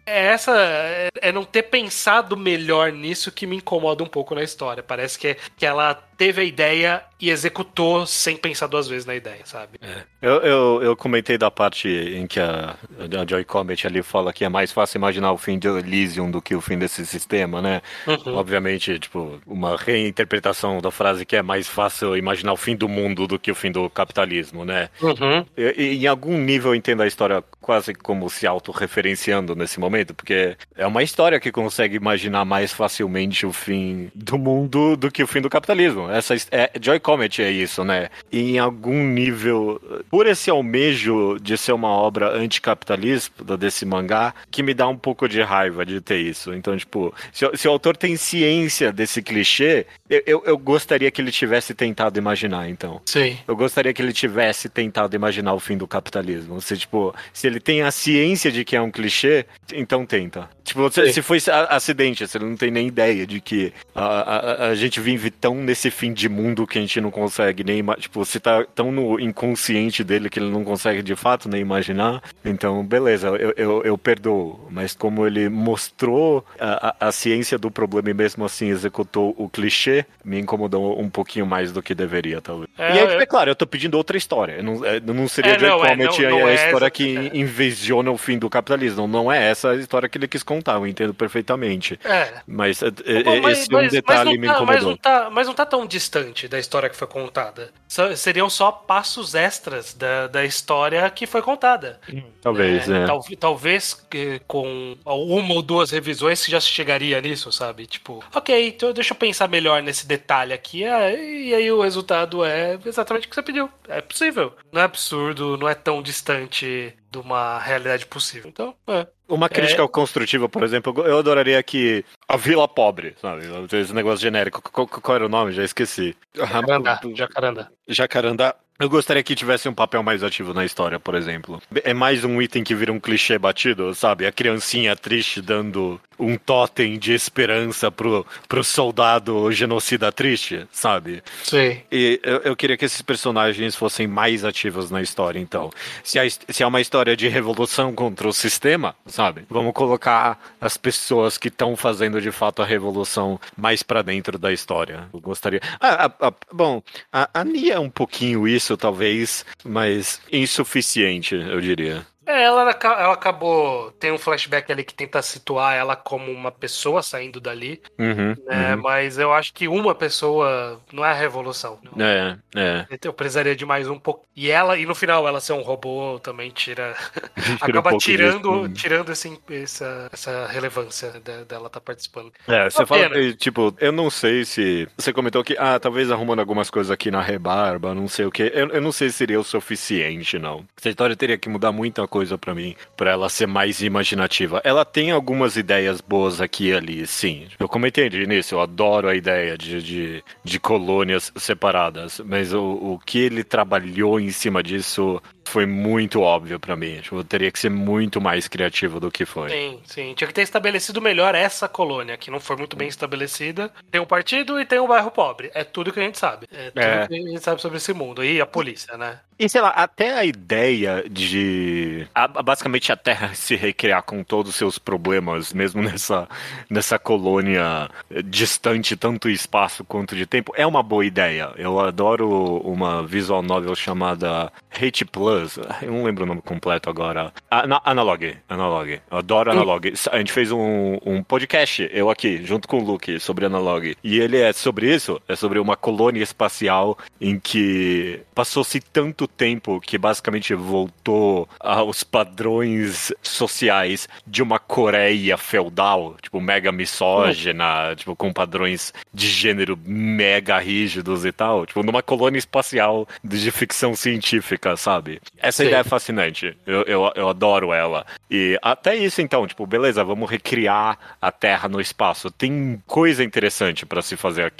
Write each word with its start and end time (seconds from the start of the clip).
é 0.05 0.27
essa 0.27 0.53
é- 0.57 1.09
é 1.21 1.33
não 1.33 1.45
ter 1.45 1.63
pensado 1.65 2.37
melhor 2.37 2.93
nisso 2.93 3.31
que 3.33 3.47
me 3.47 3.57
incomoda 3.57 4.03
um 4.03 4.09
pouco 4.09 4.35
na 4.35 4.43
história. 4.43 4.83
Parece 4.83 5.19
que, 5.19 5.37
que 5.57 5.65
ela 5.67 5.95
teve 6.17 6.41
a 6.41 6.45
ideia 6.45 7.03
e 7.21 7.29
executou 7.31 8.07
sem 8.07 8.37
pensar 8.39 8.67
duas 8.67 8.89
vezes 8.89 9.05
na 9.05 9.15
ideia, 9.15 9.41
sabe? 9.45 9.79
Eu, 10.21 10.37
eu, 10.41 10.83
eu 10.83 10.97
comentei 10.97 11.37
da 11.37 11.51
parte 11.51 11.89
em 11.89 12.27
que 12.27 12.41
a, 12.41 12.75
a 12.99 13.27
Joy 13.29 13.45
Comet 13.45 13.87
ali 13.87 14.03
fala 14.03 14.33
que 14.33 14.45
é 14.45 14.49
mais 14.49 14.73
fácil 14.73 14.97
imaginar 14.97 15.33
o 15.33 15.37
fim 15.39 15.59
de 15.59 15.69
Elysium 15.69 16.31
do 16.31 16.41
que 16.41 16.55
o 16.55 16.61
fim 16.61 16.79
desse 16.79 17.05
sistema, 17.05 17.61
né? 17.61 17.83
Uhum. 18.07 18.35
Obviamente, 18.37 18.99
tipo, 18.99 19.36
uma 19.47 19.77
reinterpretação 19.77 20.81
da 20.81 20.91
frase 20.91 21.27
que 21.27 21.37
é 21.37 21.43
mais 21.43 21.67
fácil 21.67 22.17
imaginar 22.17 22.53
o 22.53 22.57
fim 22.57 22.77
do 22.77 22.89
mundo 22.89 23.27
do 23.27 23.39
que 23.39 23.51
o 23.51 23.55
fim 23.55 23.71
do 23.71 23.89
capitalismo, 23.91 24.65
né? 24.65 24.89
Uhum. 25.01 25.45
E, 25.57 25.97
em 25.97 26.07
algum 26.07 26.37
nível 26.39 26.73
eu 26.73 26.75
entendo 26.75 27.03
a 27.03 27.07
história 27.07 27.43
quase 27.61 27.95
como 27.95 28.31
se 28.31 28.47
autorreferenciando 28.47 29.55
nesse 29.55 29.81
momento, 29.81 30.15
porque 30.15 30.57
é 30.77 30.87
uma 30.87 31.03
história 31.03 31.41
que 31.41 31.51
consegue 31.51 31.97
imaginar 31.97 32.45
mais 32.45 32.73
facilmente 32.73 33.45
o 33.45 33.53
fim 33.53 34.11
do 34.15 34.39
mundo 34.39 34.97
do 34.97 35.11
que 35.11 35.23
o 35.23 35.27
fim 35.27 35.41
do 35.41 35.51
capitalismo. 35.51 36.09
Essa 36.11 36.35
é, 36.51 36.71
Joy 36.81 37.01
Comet 37.01 37.43
é 37.43 37.51
isso, 37.51 37.85
né? 37.85 38.09
E 38.31 38.53
em 38.53 38.59
algum 38.59 39.05
nível, 39.05 39.81
por 40.11 40.27
esse 40.27 40.49
almejo 40.49 41.39
de 41.41 41.57
ser 41.59 41.73
uma 41.73 41.89
obra 41.89 42.31
anticapitalista 42.37 43.57
desse 43.57 43.85
mangá, 43.85 44.35
que 44.51 44.63
me 44.63 44.75
dá 44.75 44.87
um 44.87 44.97
pouco 44.97 45.29
de 45.29 45.43
raiva 45.43 45.85
de 45.85 46.01
ter 46.01 46.19
isso. 46.19 46.55
Então, 46.55 46.77
tipo, 46.77 47.13
se, 47.33 47.45
se 47.55 47.67
o 47.67 47.71
autor 47.71 47.97
tem 47.97 48.17
ciência 48.17 48.93
desse 48.93 49.23
clichê, 49.27 49.87
eu, 50.09 50.23
eu, 50.25 50.43
eu 50.47 50.59
gostaria 50.59 51.11
que 51.11 51.21
ele 51.21 51.33
tivesse 51.33 51.75
tentado 51.75 52.19
imaginar, 52.19 52.71
então. 52.71 53.03
Sim. 53.05 53.37
Eu 53.47 53.57
gostaria 53.57 53.93
que 53.93 54.01
ele 54.01 54.13
tivesse 54.13 54.69
tentado 54.69 55.17
imaginar 55.17 55.53
o 55.55 55.61
fim 55.61 55.77
do 55.77 55.87
capitalismo. 55.87 56.61
Se, 56.61 56.77
tipo, 56.77 57.15
se 57.33 57.47
ele 57.47 57.59
tem 57.59 57.83
a 57.83 57.91
ciência 57.91 58.53
de 58.53 58.65
que 58.65 58.77
é 58.77 58.81
um 58.81 58.91
clichê, 58.91 59.45
então 59.73 60.07
tenta. 60.07 60.49
Tipo, 60.63 60.91
se, 60.91 61.07
Sim. 61.07 61.13
se 61.13 61.23
foi 61.23 61.39
acidente, 61.69 62.27
se 62.27 62.39
ele 62.39 62.45
não 62.45 62.57
tem 62.57 62.71
nem 62.71 62.87
ideia 62.87 63.27
de 63.27 63.41
que 63.41 63.73
a, 63.95 64.05
a, 64.05 64.69
a 64.69 64.75
gente 64.75 65.01
vive 65.01 65.31
tão 65.31 65.57
nesse 65.57 65.91
fim 65.91 66.13
de 66.13 66.29
mundo 66.29 66.67
que 66.67 66.79
a 66.79 66.81
gente 66.81 67.01
não 67.01 67.11
consegue 67.11 67.65
nem... 67.65 67.83
Tipo, 67.99 68.25
se 68.25 68.39
tá 68.39 68.65
tão 68.75 68.93
no 68.93 69.19
inconsciente 69.19 70.05
dele 70.05 70.31
que 70.31 70.39
ele 70.39 70.51
não 70.51 70.65
consegue 70.65 71.03
de 71.03 71.17
fato 71.17 71.49
nem 71.49 71.61
imaginar, 71.61 72.23
então, 72.45 72.85
beleza, 72.85 73.29
eu, 73.29 73.53
eu, 73.57 73.83
eu 73.83 73.99
perdoo. 73.99 74.69
Mas 74.71 74.95
como 74.95 75.27
ele 75.27 75.49
mostrou 75.49 76.45
a, 76.59 76.95
a, 77.01 77.09
a 77.09 77.13
ciência 77.13 77.59
do 77.59 77.71
problema 77.71 78.11
e 78.11 78.15
mesmo 78.15 78.45
assim 78.45 78.69
executou 78.69 79.06
o 79.15 79.49
clichê, 79.49 80.05
me 80.25 80.39
incomodou 80.39 81.01
um 81.01 81.09
pouquinho 81.09 81.47
mais 81.47 81.73
do 81.73 81.83
que 81.83 81.95
deveria, 81.95 82.41
talvez. 82.41 82.69
É, 82.79 82.89
e 82.97 82.99
aí, 82.99 83.15
eu- 83.15 83.21
é 83.21 83.27
claro, 83.27 83.51
eu 83.51 83.55
tô 83.55 83.67
pedindo 83.67 83.97
outra 83.97 84.17
história. 84.17 84.63
Não, 84.63 84.85
é, 84.85 85.01
não 85.01 85.29
seria 85.29 85.53
É, 85.53 85.59
não, 85.59 85.85
é, 85.85 85.97
não- 85.97 86.05
a- 86.11 86.31
não 86.31 86.47
a 86.47 86.51
é 86.51 86.55
história 86.55 86.77
essa- 86.87 86.91
que 86.91 87.17
é. 87.17 87.37
invisiona 87.37 88.11
o 88.11 88.19
fim 88.19 88.39
do 88.39 88.49
capitalismo. 88.51 89.07
Não 89.07 89.31
é 89.31 89.51
essa 89.51 89.71
a 89.71 89.77
história 89.77 90.09
que 90.09 90.19
ele 90.19 90.29
quis 90.29 90.43
contar, 90.43 90.75
eu 90.75 90.87
entendo 90.87 91.15
perfeitamente. 91.15 91.99
É. 92.05 92.35
Mas, 92.47 92.83
é, 92.83 92.87
é, 93.05 93.23
Bom, 93.23 93.41
mas- 93.43 93.59
esse 93.59 93.73
é 93.73 93.77
um 93.77 93.81
mas- 93.83 93.93
detalhe 93.93 94.31
mas 94.31 94.39
me 94.41 94.47
não 94.47 94.55
tá- 94.55 94.61
mas 94.65 94.77
incomodou. 94.77 94.91
não, 94.91 94.97
tá, 94.97 95.31
mas 95.31 95.47
não 95.47 95.55
tá 95.55 95.67
tão 95.67 95.87
distante 95.87 96.49
da 96.49 96.59
história 96.59 96.89
que 96.89 96.97
foi 96.97 97.07
contada. 97.09 97.71
Seriam 98.17 98.51
só 98.51 98.71
passos 98.73 99.35
extras 99.35 99.95
da, 99.95 100.27
da 100.27 100.45
história 100.45 101.09
que 101.11 101.27
foi 101.27 101.43
contada. 101.43 102.01
Talvez, 102.43 102.89
É, 102.89 102.93
né? 102.93 103.07
tal- 103.07 103.25
talvez 103.39 104.07
eh, 104.15 104.41
com 104.47 104.97
uma 105.05 105.55
ou 105.55 105.63
duas 105.63 105.91
revisões 105.91 106.45
já 106.47 106.61
se 106.61 106.69
chegaria 106.69 107.21
nisso, 107.21 107.51
sabe? 107.53 107.87
Tipo, 107.87 108.23
ok, 108.35 108.69
então 108.69 108.93
deixa 108.97 109.13
eu 109.13 109.17
pensar 109.17 109.49
melhor 109.49 109.83
nesse 109.83 110.07
detalhe 110.07 110.53
aqui. 110.53 110.85
ah, 110.85 111.13
e 111.13 111.55
aí 111.55 111.71
o 111.71 111.83
resultado 111.83 112.45
é 112.45 112.79
exatamente 112.85 113.27
o 113.27 113.31
que 113.31 113.35
você 113.35 113.43
pediu. 113.43 113.71
É 113.89 114.01
possível. 114.01 114.53
Não 114.73 114.81
é 114.81 114.85
absurdo, 114.85 115.57
não 115.57 115.69
é 115.69 115.75
tão 115.75 116.03
distante 116.03 116.95
de 117.17 117.27
uma 117.27 117.59
realidade 117.59 118.07
possível. 118.07 118.51
Então, 118.51 118.75
é. 118.87 119.07
Uma 119.29 119.49
crítica 119.49 119.87
construtiva, 119.89 120.49
por 120.49 120.63
exemplo, 120.63 121.05
eu 121.05 121.19
adoraria 121.19 121.61
que 121.63 122.05
a 122.29 122.37
Vila 122.37 122.69
Pobre, 122.69 123.17
sabe? 123.21 123.43
Esse 123.73 123.93
negócio 123.93 124.21
genérico. 124.21 124.63
Qual, 124.71 124.87
qual 124.87 125.17
era 125.17 125.27
o 125.27 125.29
nome? 125.29 125.53
Já 125.53 125.65
esqueci. 125.65 126.17
Jacarandá, 126.35 127.01
jacarandá. 127.15 127.69
Jacarandá. 127.89 128.55
Eu 128.79 128.91
gostaria 128.91 129.23
que 129.23 129.35
tivesse 129.35 129.69
um 129.69 129.75
papel 129.75 130.03
mais 130.03 130.23
ativo 130.23 130.53
na 130.53 130.65
história, 130.65 131.01
por 131.01 131.15
exemplo. 131.15 131.63
É 131.83 131.95
mais 131.95 132.25
um 132.25 132.43
item 132.43 132.63
que 132.63 132.75
vira 132.75 132.93
um 132.93 133.01
clichê 133.01 133.39
batido, 133.39 133.95
sabe? 133.95 134.27
A 134.27 134.33
criancinha 134.33 134.95
triste 134.95 135.41
dando 135.41 135.99
um 136.19 136.37
totem 136.37 136.99
de 136.99 137.15
esperança 137.15 137.91
pro, 137.91 138.27
pro 138.47 138.63
soldado 138.63 139.51
genocida 139.51 140.13
triste, 140.13 140.67
sabe? 140.71 141.23
Sim. 141.43 141.81
E 141.91 142.21
eu, 142.23 142.39
eu 142.39 142.57
queria 142.57 142.77
que 142.77 142.85
esses 142.85 143.01
personagens 143.01 143.75
fossem 143.75 144.07
mais 144.07 144.45
ativos 144.45 144.91
na 144.91 145.01
história, 145.01 145.39
então. 145.39 145.71
Se, 146.05 146.19
a 146.19 146.29
se 146.29 146.63
é 146.63 146.67
uma 146.67 146.81
história 146.81 147.06
de 147.15 147.29
revolução 147.29 147.95
contra 147.95 148.27
o 148.27 148.33
sistema, 148.33 148.97
sabe? 149.07 149.45
Vamos 149.49 149.75
colocar 149.75 150.57
as 150.61 150.77
pessoas 150.77 151.37
que 151.37 151.49
estão 151.49 151.77
fazendo 151.77 152.21
de 152.21 152.33
fato 152.33 152.63
a 152.63 152.67
revolução 152.67 153.39
mais 153.57 153.83
pra 153.83 154.03
dentro 154.03 154.39
da 154.39 154.53
história. 154.53 155.09
Eu 155.13 155.21
gostaria. 155.21 155.61
Ah, 155.79 156.07
ah, 156.07 156.13
ah, 156.29 156.35
bom, 156.53 156.83
a, 157.13 157.29
a 157.33 157.45
Nia 157.45 157.75
é 157.75 157.79
um 157.79 157.91
pouquinho 157.91 158.49
isso, 158.49 158.77
talvez, 158.77 159.45
mas 159.65 160.21
insuficiente, 160.33 161.35
eu 161.35 161.61
diria. 161.61 162.07
É, 162.27 162.43
ela, 162.43 162.63
ela 162.63 163.13
acabou. 163.13 163.93
Tem 163.93 164.11
um 164.11 164.19
flashback 164.19 164.71
ali 164.73 164.85
que 164.85 164.93
tenta 164.95 165.23
situar 165.23 165.75
ela 165.75 165.95
como 165.95 166.31
uma 166.33 166.51
pessoa 166.51 167.03
saindo 167.03 167.41
dali, 167.41 167.81
Uhum, 167.99 168.35
né? 168.47 168.75
uhum. 168.75 168.83
Mas 168.83 169.17
eu 169.19 169.33
acho 169.33 169.53
que 169.55 169.69
uma 169.69 169.95
pessoa 169.95 170.81
não 170.93 171.05
é 171.05 171.11
a 171.11 171.15
revolução. 171.15 171.79
É, 171.99 172.37
é. 172.57 172.87
Eu 173.05 173.13
precisaria 173.13 173.55
de 173.55 173.65
mais 173.65 173.89
um 173.89 173.99
pouco. 173.99 174.27
E 174.35 174.51
ela, 174.51 174.77
e 174.77 174.85
no 174.85 174.95
final, 174.95 175.27
ela 175.27 175.41
ser 175.41 175.53
um 175.53 175.63
robô 175.63 176.19
também 176.21 176.51
tira. 176.51 176.95
Um 177.49 177.55
acaba 177.61 177.91
pouco 177.91 177.99
tirando, 178.05 178.69
disso. 178.69 178.83
tirando 178.83 179.13
esse, 179.13 179.41
essa, 179.51 180.09
essa 180.13 180.47
relevância 180.49 181.13
de- 181.13 181.45
dela 181.45 181.69
estar 181.69 181.81
participando. 181.81 182.33
É, 182.49 182.69
você 182.69 182.85
fala 182.85 183.09
que, 183.09 183.35
tipo, 183.37 183.75
eu 183.79 183.93
não 183.93 184.11
sei 184.11 184.45
se. 184.45 184.89
Você 184.97 185.13
comentou 185.13 185.45
que, 185.45 185.57
ah, 185.59 185.79
talvez 185.79 186.11
arrumando 186.11 186.41
algumas 186.41 186.71
coisas 186.71 186.91
aqui 186.91 187.11
na 187.11 187.21
rebarba, 187.23 187.95
não 187.95 188.09
sei 188.09 188.27
o 188.27 188.31
que. 188.33 188.43
Eu, 188.55 188.69
eu 188.71 188.81
não 188.81 188.91
sei 188.93 189.11
se 189.11 189.17
seria 189.17 189.39
o 189.39 189.45
suficiente, 189.45 190.39
não. 190.39 190.65
Essa 190.77 190.89
história 190.89 191.15
teria 191.17 191.39
que 191.39 191.49
mudar 191.49 191.71
muita 191.73 192.07
coisa 192.09 192.16
pra 192.39 192.55
mim, 192.55 192.75
pra 192.97 193.11
ela 193.11 193.29
ser 193.29 193.47
mais 193.47 193.81
imaginativa. 193.83 194.61
Ela 194.65 194.85
tem 194.85 195.11
algumas 195.11 195.57
ideias 195.57 196.01
boas 196.01 196.41
aqui 196.41 196.69
e 196.69 196.73
ali, 196.73 197.07
sim. 197.07 197.47
Eu 197.59 197.69
comentei 197.69 198.09
de 198.09 198.23
início, 198.23 198.57
eu 198.57 198.61
adoro 198.61 199.09
a 199.09 199.15
ideia 199.15 199.57
de, 199.57 199.83
de, 199.83 200.25
de 200.43 200.61
colônias 200.61 201.33
separadas, 201.37 202.21
mas 202.25 202.53
o, 202.53 202.63
o 202.63 202.99
que 203.05 203.19
ele 203.19 203.45
trabalhou 203.45 204.19
em 204.19 204.31
cima 204.31 204.63
disso 204.63 205.21
foi 205.49 205.67
muito 205.67 206.21
óbvio 206.21 206.59
pra 206.61 206.77
mim. 206.77 207.01
Tipo, 207.01 207.23
teria 207.25 207.51
que 207.51 207.59
ser 207.59 207.71
muito 207.71 208.21
mais 208.21 208.49
criativo 208.49 208.99
do 209.01 209.11
que 209.11 209.25
foi. 209.25 209.51
Sim, 209.51 209.81
sim. 209.85 210.15
Tinha 210.15 210.29
que 210.29 210.35
ter 210.35 210.43
estabelecido 210.43 211.01
melhor 211.01 211.35
essa 211.35 211.69
colônia, 211.69 212.17
que 212.17 212.31
não 212.31 212.41
foi 212.41 212.57
muito 212.57 212.77
bem 212.77 212.89
estabelecida. 212.89 213.71
Tem 213.91 214.01
um 214.01 214.07
partido 214.07 214.61
e 214.61 214.65
tem 214.67 214.79
um 214.81 214.87
bairro 214.87 215.11
pobre. 215.11 215.51
É 215.55 215.65
tudo 215.65 215.93
que 215.93 216.01
a 216.01 216.03
gente 216.03 216.19
sabe. 216.19 216.47
É 216.53 216.71
tudo 216.71 216.81
É. 216.83 217.07
que 217.09 217.15
a 217.15 217.19
gente 217.19 217.41
sabe 217.41 217.61
sobre 217.61 217.79
esse 217.79 217.93
mundo. 217.93 218.25
E 218.25 218.41
a 218.41 218.47
polícia, 218.47 218.97
né? 218.97 219.21
E 219.39 219.49
sei 219.51 219.61
lá, 219.61 219.69
até 219.69 220.15
a 220.15 220.25
ideia 220.25 221.05
de 221.11 222.07
a- 222.15 222.27
basicamente 222.27 222.91
a 222.91 222.97
Terra 222.97 223.35
se 223.35 223.55
recriar 223.55 224.03
com 224.03 224.25
todos 224.25 224.51
os 224.53 224.57
seus 224.57 224.79
problemas, 224.79 225.53
mesmo 225.53 225.83
nessa, 225.83 226.27
nessa 226.71 226.99
colônia 226.99 227.91
distante 228.25 228.97
tanto 228.97 229.29
espaço 229.29 229.85
quanto 229.85 230.17
de 230.17 230.25
tempo, 230.27 230.53
é 230.57 230.67
uma 230.67 230.83
boa 230.83 231.05
ideia. 231.05 231.53
Eu 231.57 231.79
adoro 231.79 232.29
uma 232.65 233.07
visual 233.07 233.43
novel 233.43 233.75
chamada 233.75 234.51
Hate 234.71 235.05
Plus, 235.05 235.36
eu 235.83 235.93
não 235.93 236.05
lembro 236.05 236.25
o 236.25 236.27
nome 236.27 236.43
completo 236.43 236.91
agora. 236.91 237.33
Ana 237.51 237.81
Analog, 237.85 238.37
Analog. 238.49 239.01
Eu 239.11 239.19
adoro 239.19 239.51
Analog. 239.51 239.93
A 240.11 240.19
gente 240.19 240.33
fez 240.33 240.51
um, 240.53 240.99
um 241.05 241.23
podcast, 241.23 241.89
eu 241.93 242.11
aqui, 242.11 242.45
junto 242.45 242.69
com 242.69 242.79
o 242.79 242.85
Luke, 242.85 243.19
sobre 243.21 243.47
Analog. 243.47 243.97
E 244.03 244.19
ele 244.19 244.39
é 244.39 244.53
sobre 244.53 244.95
isso, 244.95 245.21
é 245.29 245.37
sobre 245.37 245.59
uma 245.59 245.77
colônia 245.77 246.23
espacial 246.23 246.99
em 247.21 247.39
que 247.39 248.21
passou-se 248.35 248.81
tanto 248.81 249.27
tempo 249.27 249.81
que 249.81 249.99
basicamente 249.99 250.55
voltou 250.55 251.49
aos 251.59 252.03
padrões 252.05 253.13
sociais 253.23 254.09
de 254.27 254.43
uma 254.43 254.59
Coreia 254.59 255.37
feudal, 255.37 256.17
tipo, 256.21 256.41
mega 256.41 256.71
misógina, 256.73 257.95
tipo, 257.97 258.15
com 258.15 258.33
padrões 258.33 258.93
de 259.13 259.29
gênero 259.29 259.79
mega 259.85 260.59
rígidos 260.59 261.25
e 261.25 261.33
tal, 261.33 261.65
tipo, 261.67 261.83
numa 261.83 262.03
colônia 262.03 262.39
espacial 262.39 263.07
de 263.23 263.51
ficção 263.51 263.95
científica, 263.95 264.77
sabe? 264.77 265.21
Essa 265.39 265.63
Sim. 265.63 265.69
ideia 265.69 265.81
é 265.81 265.85
fascinante. 265.85 266.57
Eu, 266.67 266.83
eu, 266.83 267.13
eu 267.15 267.29
adoro 267.29 267.73
ela. 267.73 268.07
E 268.31 268.59
até 268.63 268.97
isso, 268.97 269.21
então, 269.21 269.47
tipo, 269.47 269.67
beleza, 269.67 270.03
vamos 270.03 270.31
recriar 270.31 270.99
a 271.21 271.31
Terra 271.31 271.69
no 271.69 271.81
espaço. 271.81 272.31
Tem 272.31 272.83
coisa 272.87 273.23
interessante 273.23 273.85
pra 273.85 274.03
se 274.03 274.17
fazer 274.17 274.53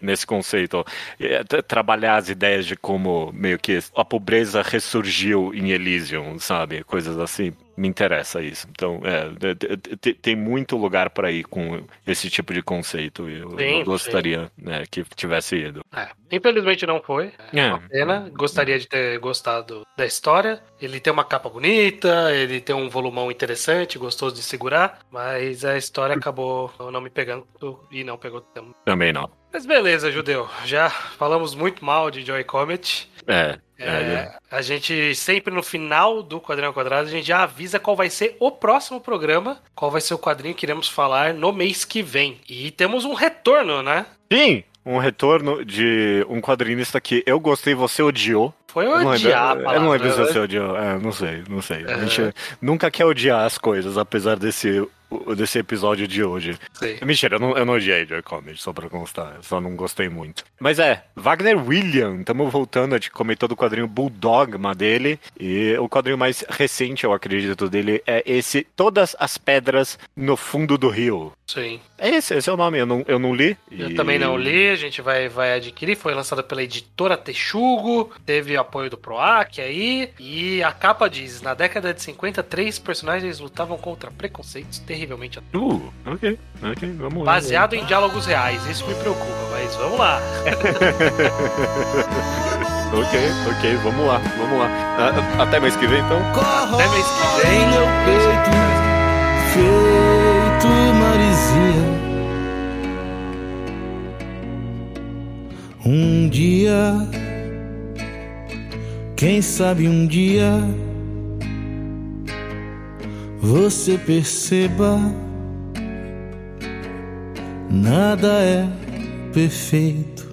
nesse 0.00 0.26
conceito. 0.26 0.84
Tra- 1.48 1.62
Trabalhar 1.62 2.16
as 2.16 2.28
ideias 2.28 2.66
de 2.66 2.76
como 2.76 3.30
meio 3.32 3.58
que 3.58 3.78
a 3.96 4.04
pobreza 4.04 4.62
ressurgiu 4.62 5.52
em 5.54 5.70
Elysium, 5.70 6.38
sabe? 6.38 6.82
Coisas 6.84 7.18
assim. 7.18 7.52
Me 7.76 7.88
interessa 7.88 8.42
isso. 8.42 8.66
Então, 8.70 9.00
é, 9.04 10.14
tem 10.20 10.36
muito 10.36 10.76
lugar 10.76 11.10
pra 11.10 11.30
ir 11.30 11.44
com 11.44 11.84
esse 12.06 12.28
tipo 12.28 12.52
de 12.52 12.62
conceito. 12.62 13.28
Eu, 13.28 13.50
Sim, 13.58 13.78
eu 13.80 13.84
gostaria 13.84 14.50
né, 14.56 14.84
que 14.90 15.02
tivesse 15.16 15.56
ido. 15.56 15.80
É. 15.94 16.08
Infelizmente 16.30 16.86
não 16.86 17.00
foi. 17.02 17.32
É 17.52 17.60
É. 17.60 17.68
uma 17.68 17.80
pena. 17.80 18.30
Gostaria 18.34 18.78
de 18.78 18.86
ter 18.86 19.18
gostado 19.18 19.86
da 19.96 20.04
história. 20.04 20.62
Ele 20.80 21.00
tem 21.00 21.12
uma 21.12 21.24
capa 21.24 21.48
bonita, 21.48 22.32
ele 22.32 22.60
tem 22.60 22.74
um 22.74 22.88
volumão 22.88 23.30
interessante, 23.30 23.98
gostoso 23.98 24.34
de 24.36 24.42
segurar, 24.42 24.98
mas 25.10 25.64
a 25.64 25.76
história 25.76 26.16
acabou 26.16 26.72
não 26.90 27.00
me 27.00 27.10
pegando 27.10 27.46
e 27.90 28.02
não 28.04 28.18
pegou 28.18 28.40
tempo. 28.40 28.74
Também 28.84 29.12
não. 29.12 29.30
Mas 29.52 29.66
beleza, 29.66 30.10
Judeu. 30.10 30.48
Já 30.64 30.88
falamos 30.88 31.54
muito 31.54 31.84
mal 31.84 32.10
de 32.10 32.24
Joy 32.24 32.42
Comet. 32.44 33.10
É. 33.26 33.58
É, 33.82 34.32
a 34.50 34.62
gente 34.62 35.14
sempre 35.14 35.52
no 35.52 35.62
final 35.62 36.22
do 36.22 36.40
Quadrinho 36.40 36.72
Quadrado, 36.72 37.08
a 37.08 37.10
gente 37.10 37.26
já 37.26 37.42
avisa 37.42 37.78
qual 37.78 37.96
vai 37.96 38.08
ser 38.10 38.36
o 38.38 38.50
próximo 38.50 39.00
programa, 39.00 39.58
qual 39.74 39.90
vai 39.90 40.00
ser 40.00 40.14
o 40.14 40.18
quadrinho 40.18 40.54
que 40.54 40.64
iremos 40.64 40.88
falar 40.88 41.34
no 41.34 41.52
mês 41.52 41.84
que 41.84 42.02
vem. 42.02 42.40
E 42.48 42.70
temos 42.70 43.04
um 43.04 43.14
retorno, 43.14 43.82
né? 43.82 44.06
Sim, 44.32 44.64
um 44.84 44.98
retorno 44.98 45.64
de 45.64 46.24
um 46.28 46.40
quadrinista 46.40 47.00
que 47.00 47.22
eu 47.26 47.38
gostei 47.38 47.74
você 47.74 48.02
odiou. 48.02 48.52
Foi 48.66 48.86
Eu 48.86 49.00
não 49.00 49.10
odiar 49.10 49.56
a 49.58 49.74
Eu 49.74 49.80
não 49.80 49.90
lembro 49.90 50.08
se 50.08 50.14
palavra, 50.14 50.32
você 50.32 50.38
né? 50.38 50.44
odiou. 50.44 50.76
É, 50.76 50.98
não 50.98 51.12
sei, 51.12 51.44
não 51.48 51.60
sei. 51.62 51.84
A 51.84 51.90
Aham. 51.90 52.06
gente 52.08 52.34
nunca 52.60 52.90
quer 52.90 53.04
odiar 53.04 53.44
as 53.44 53.58
coisas, 53.58 53.98
apesar 53.98 54.36
desse, 54.36 54.82
desse 55.36 55.58
episódio 55.58 56.06
de 56.08 56.22
hoje. 56.24 56.58
Sim. 56.72 56.98
Mentira, 57.04 57.36
eu 57.36 57.40
não, 57.40 57.56
eu 57.56 57.64
não 57.64 57.74
odiei 57.74 58.06
Joy 58.06 58.22
Comedy, 58.22 58.60
só 58.60 58.72
pra 58.72 58.88
constar. 58.88 59.34
Eu 59.36 59.42
só 59.42 59.60
não 59.60 59.74
gostei 59.76 60.08
muito. 60.08 60.44
Mas 60.60 60.78
é, 60.78 61.04
Wagner 61.16 61.56
William, 61.66 62.20
estamos 62.20 62.50
voltando, 62.52 62.94
a 62.94 62.98
gente 62.98 63.10
comentou 63.10 63.48
do 63.48 63.56
quadrinho 63.56 63.86
Bulldogma 63.86 64.74
dele. 64.74 65.18
E 65.38 65.76
o 65.78 65.88
quadrinho 65.88 66.18
mais 66.18 66.44
recente, 66.48 67.04
eu 67.04 67.12
acredito, 67.12 67.68
dele 67.68 68.02
é 68.06 68.22
esse 68.26 68.66
Todas 68.76 69.14
as 69.18 69.36
Pedras 69.38 69.98
no 70.16 70.36
Fundo 70.36 70.76
do 70.78 70.88
Rio. 70.88 71.32
Sim. 71.46 71.80
É 71.98 72.08
esse, 72.08 72.34
esse 72.34 72.48
é 72.48 72.52
o 72.52 72.56
nome, 72.56 72.78
eu 72.78 72.86
não, 72.86 73.04
eu 73.06 73.18
não 73.18 73.34
li. 73.34 73.56
Eu 73.70 73.90
e- 73.90 73.94
também 73.94 74.18
não 74.18 74.36
li, 74.36 74.70
a 74.70 74.76
gente 74.76 75.02
vai, 75.02 75.28
vai 75.28 75.52
adquirir. 75.54 75.96
Foi 75.96 76.14
lançado 76.14 76.42
pela 76.42 76.62
editora 76.62 77.16
Texugo, 77.16 78.10
teve 78.24 78.56
apoio 78.56 78.88
do 78.88 78.96
PROAC 78.96 79.60
aí. 79.60 80.10
E 80.18 80.62
a 80.62 80.72
capa 80.72 81.08
diz: 81.08 81.42
na 81.42 81.52
década 81.54 81.92
de 81.92 82.00
50, 82.02 82.42
três 82.42 82.78
personagens 82.78 83.38
lutavam 83.38 83.76
contra 83.76 84.10
preconceitos 84.10 84.78
terrivelmente 85.02 85.40
Uh, 85.54 85.82
ok, 86.06 86.38
ok, 86.62 86.92
vamos 86.98 87.24
lá. 87.24 87.32
Baseado 87.32 87.74
em 87.74 87.84
diálogos 87.84 88.24
reais, 88.26 88.64
isso 88.66 88.86
me 88.86 88.94
preocupa, 88.94 89.48
mas 89.50 89.74
vamos 89.76 89.98
lá. 89.98 90.20
Ok, 92.94 93.18
ok, 93.48 93.74
vamos 93.76 94.06
lá, 94.06 94.18
vamos 94.36 94.58
lá. 94.58 94.68
Ah, 94.98 95.42
até 95.44 95.58
mês 95.58 95.74
que 95.76 95.86
vem, 95.86 95.98
então. 95.98 96.18
Até 96.74 96.86
mês 96.88 97.06
que 97.06 97.40
vem. 97.40 97.66
meu 97.68 97.86
peito, 98.04 98.50
feito 99.54 100.68
Marizia. 101.00 101.86
Um 105.86 106.28
dia, 106.28 106.92
quem 109.16 109.40
sabe 109.40 109.88
um 109.88 110.06
dia, 110.06 110.52
você 113.42 113.98
perceba, 113.98 114.96
nada 117.68 118.28
é 118.40 118.68
perfeito. 119.34 120.31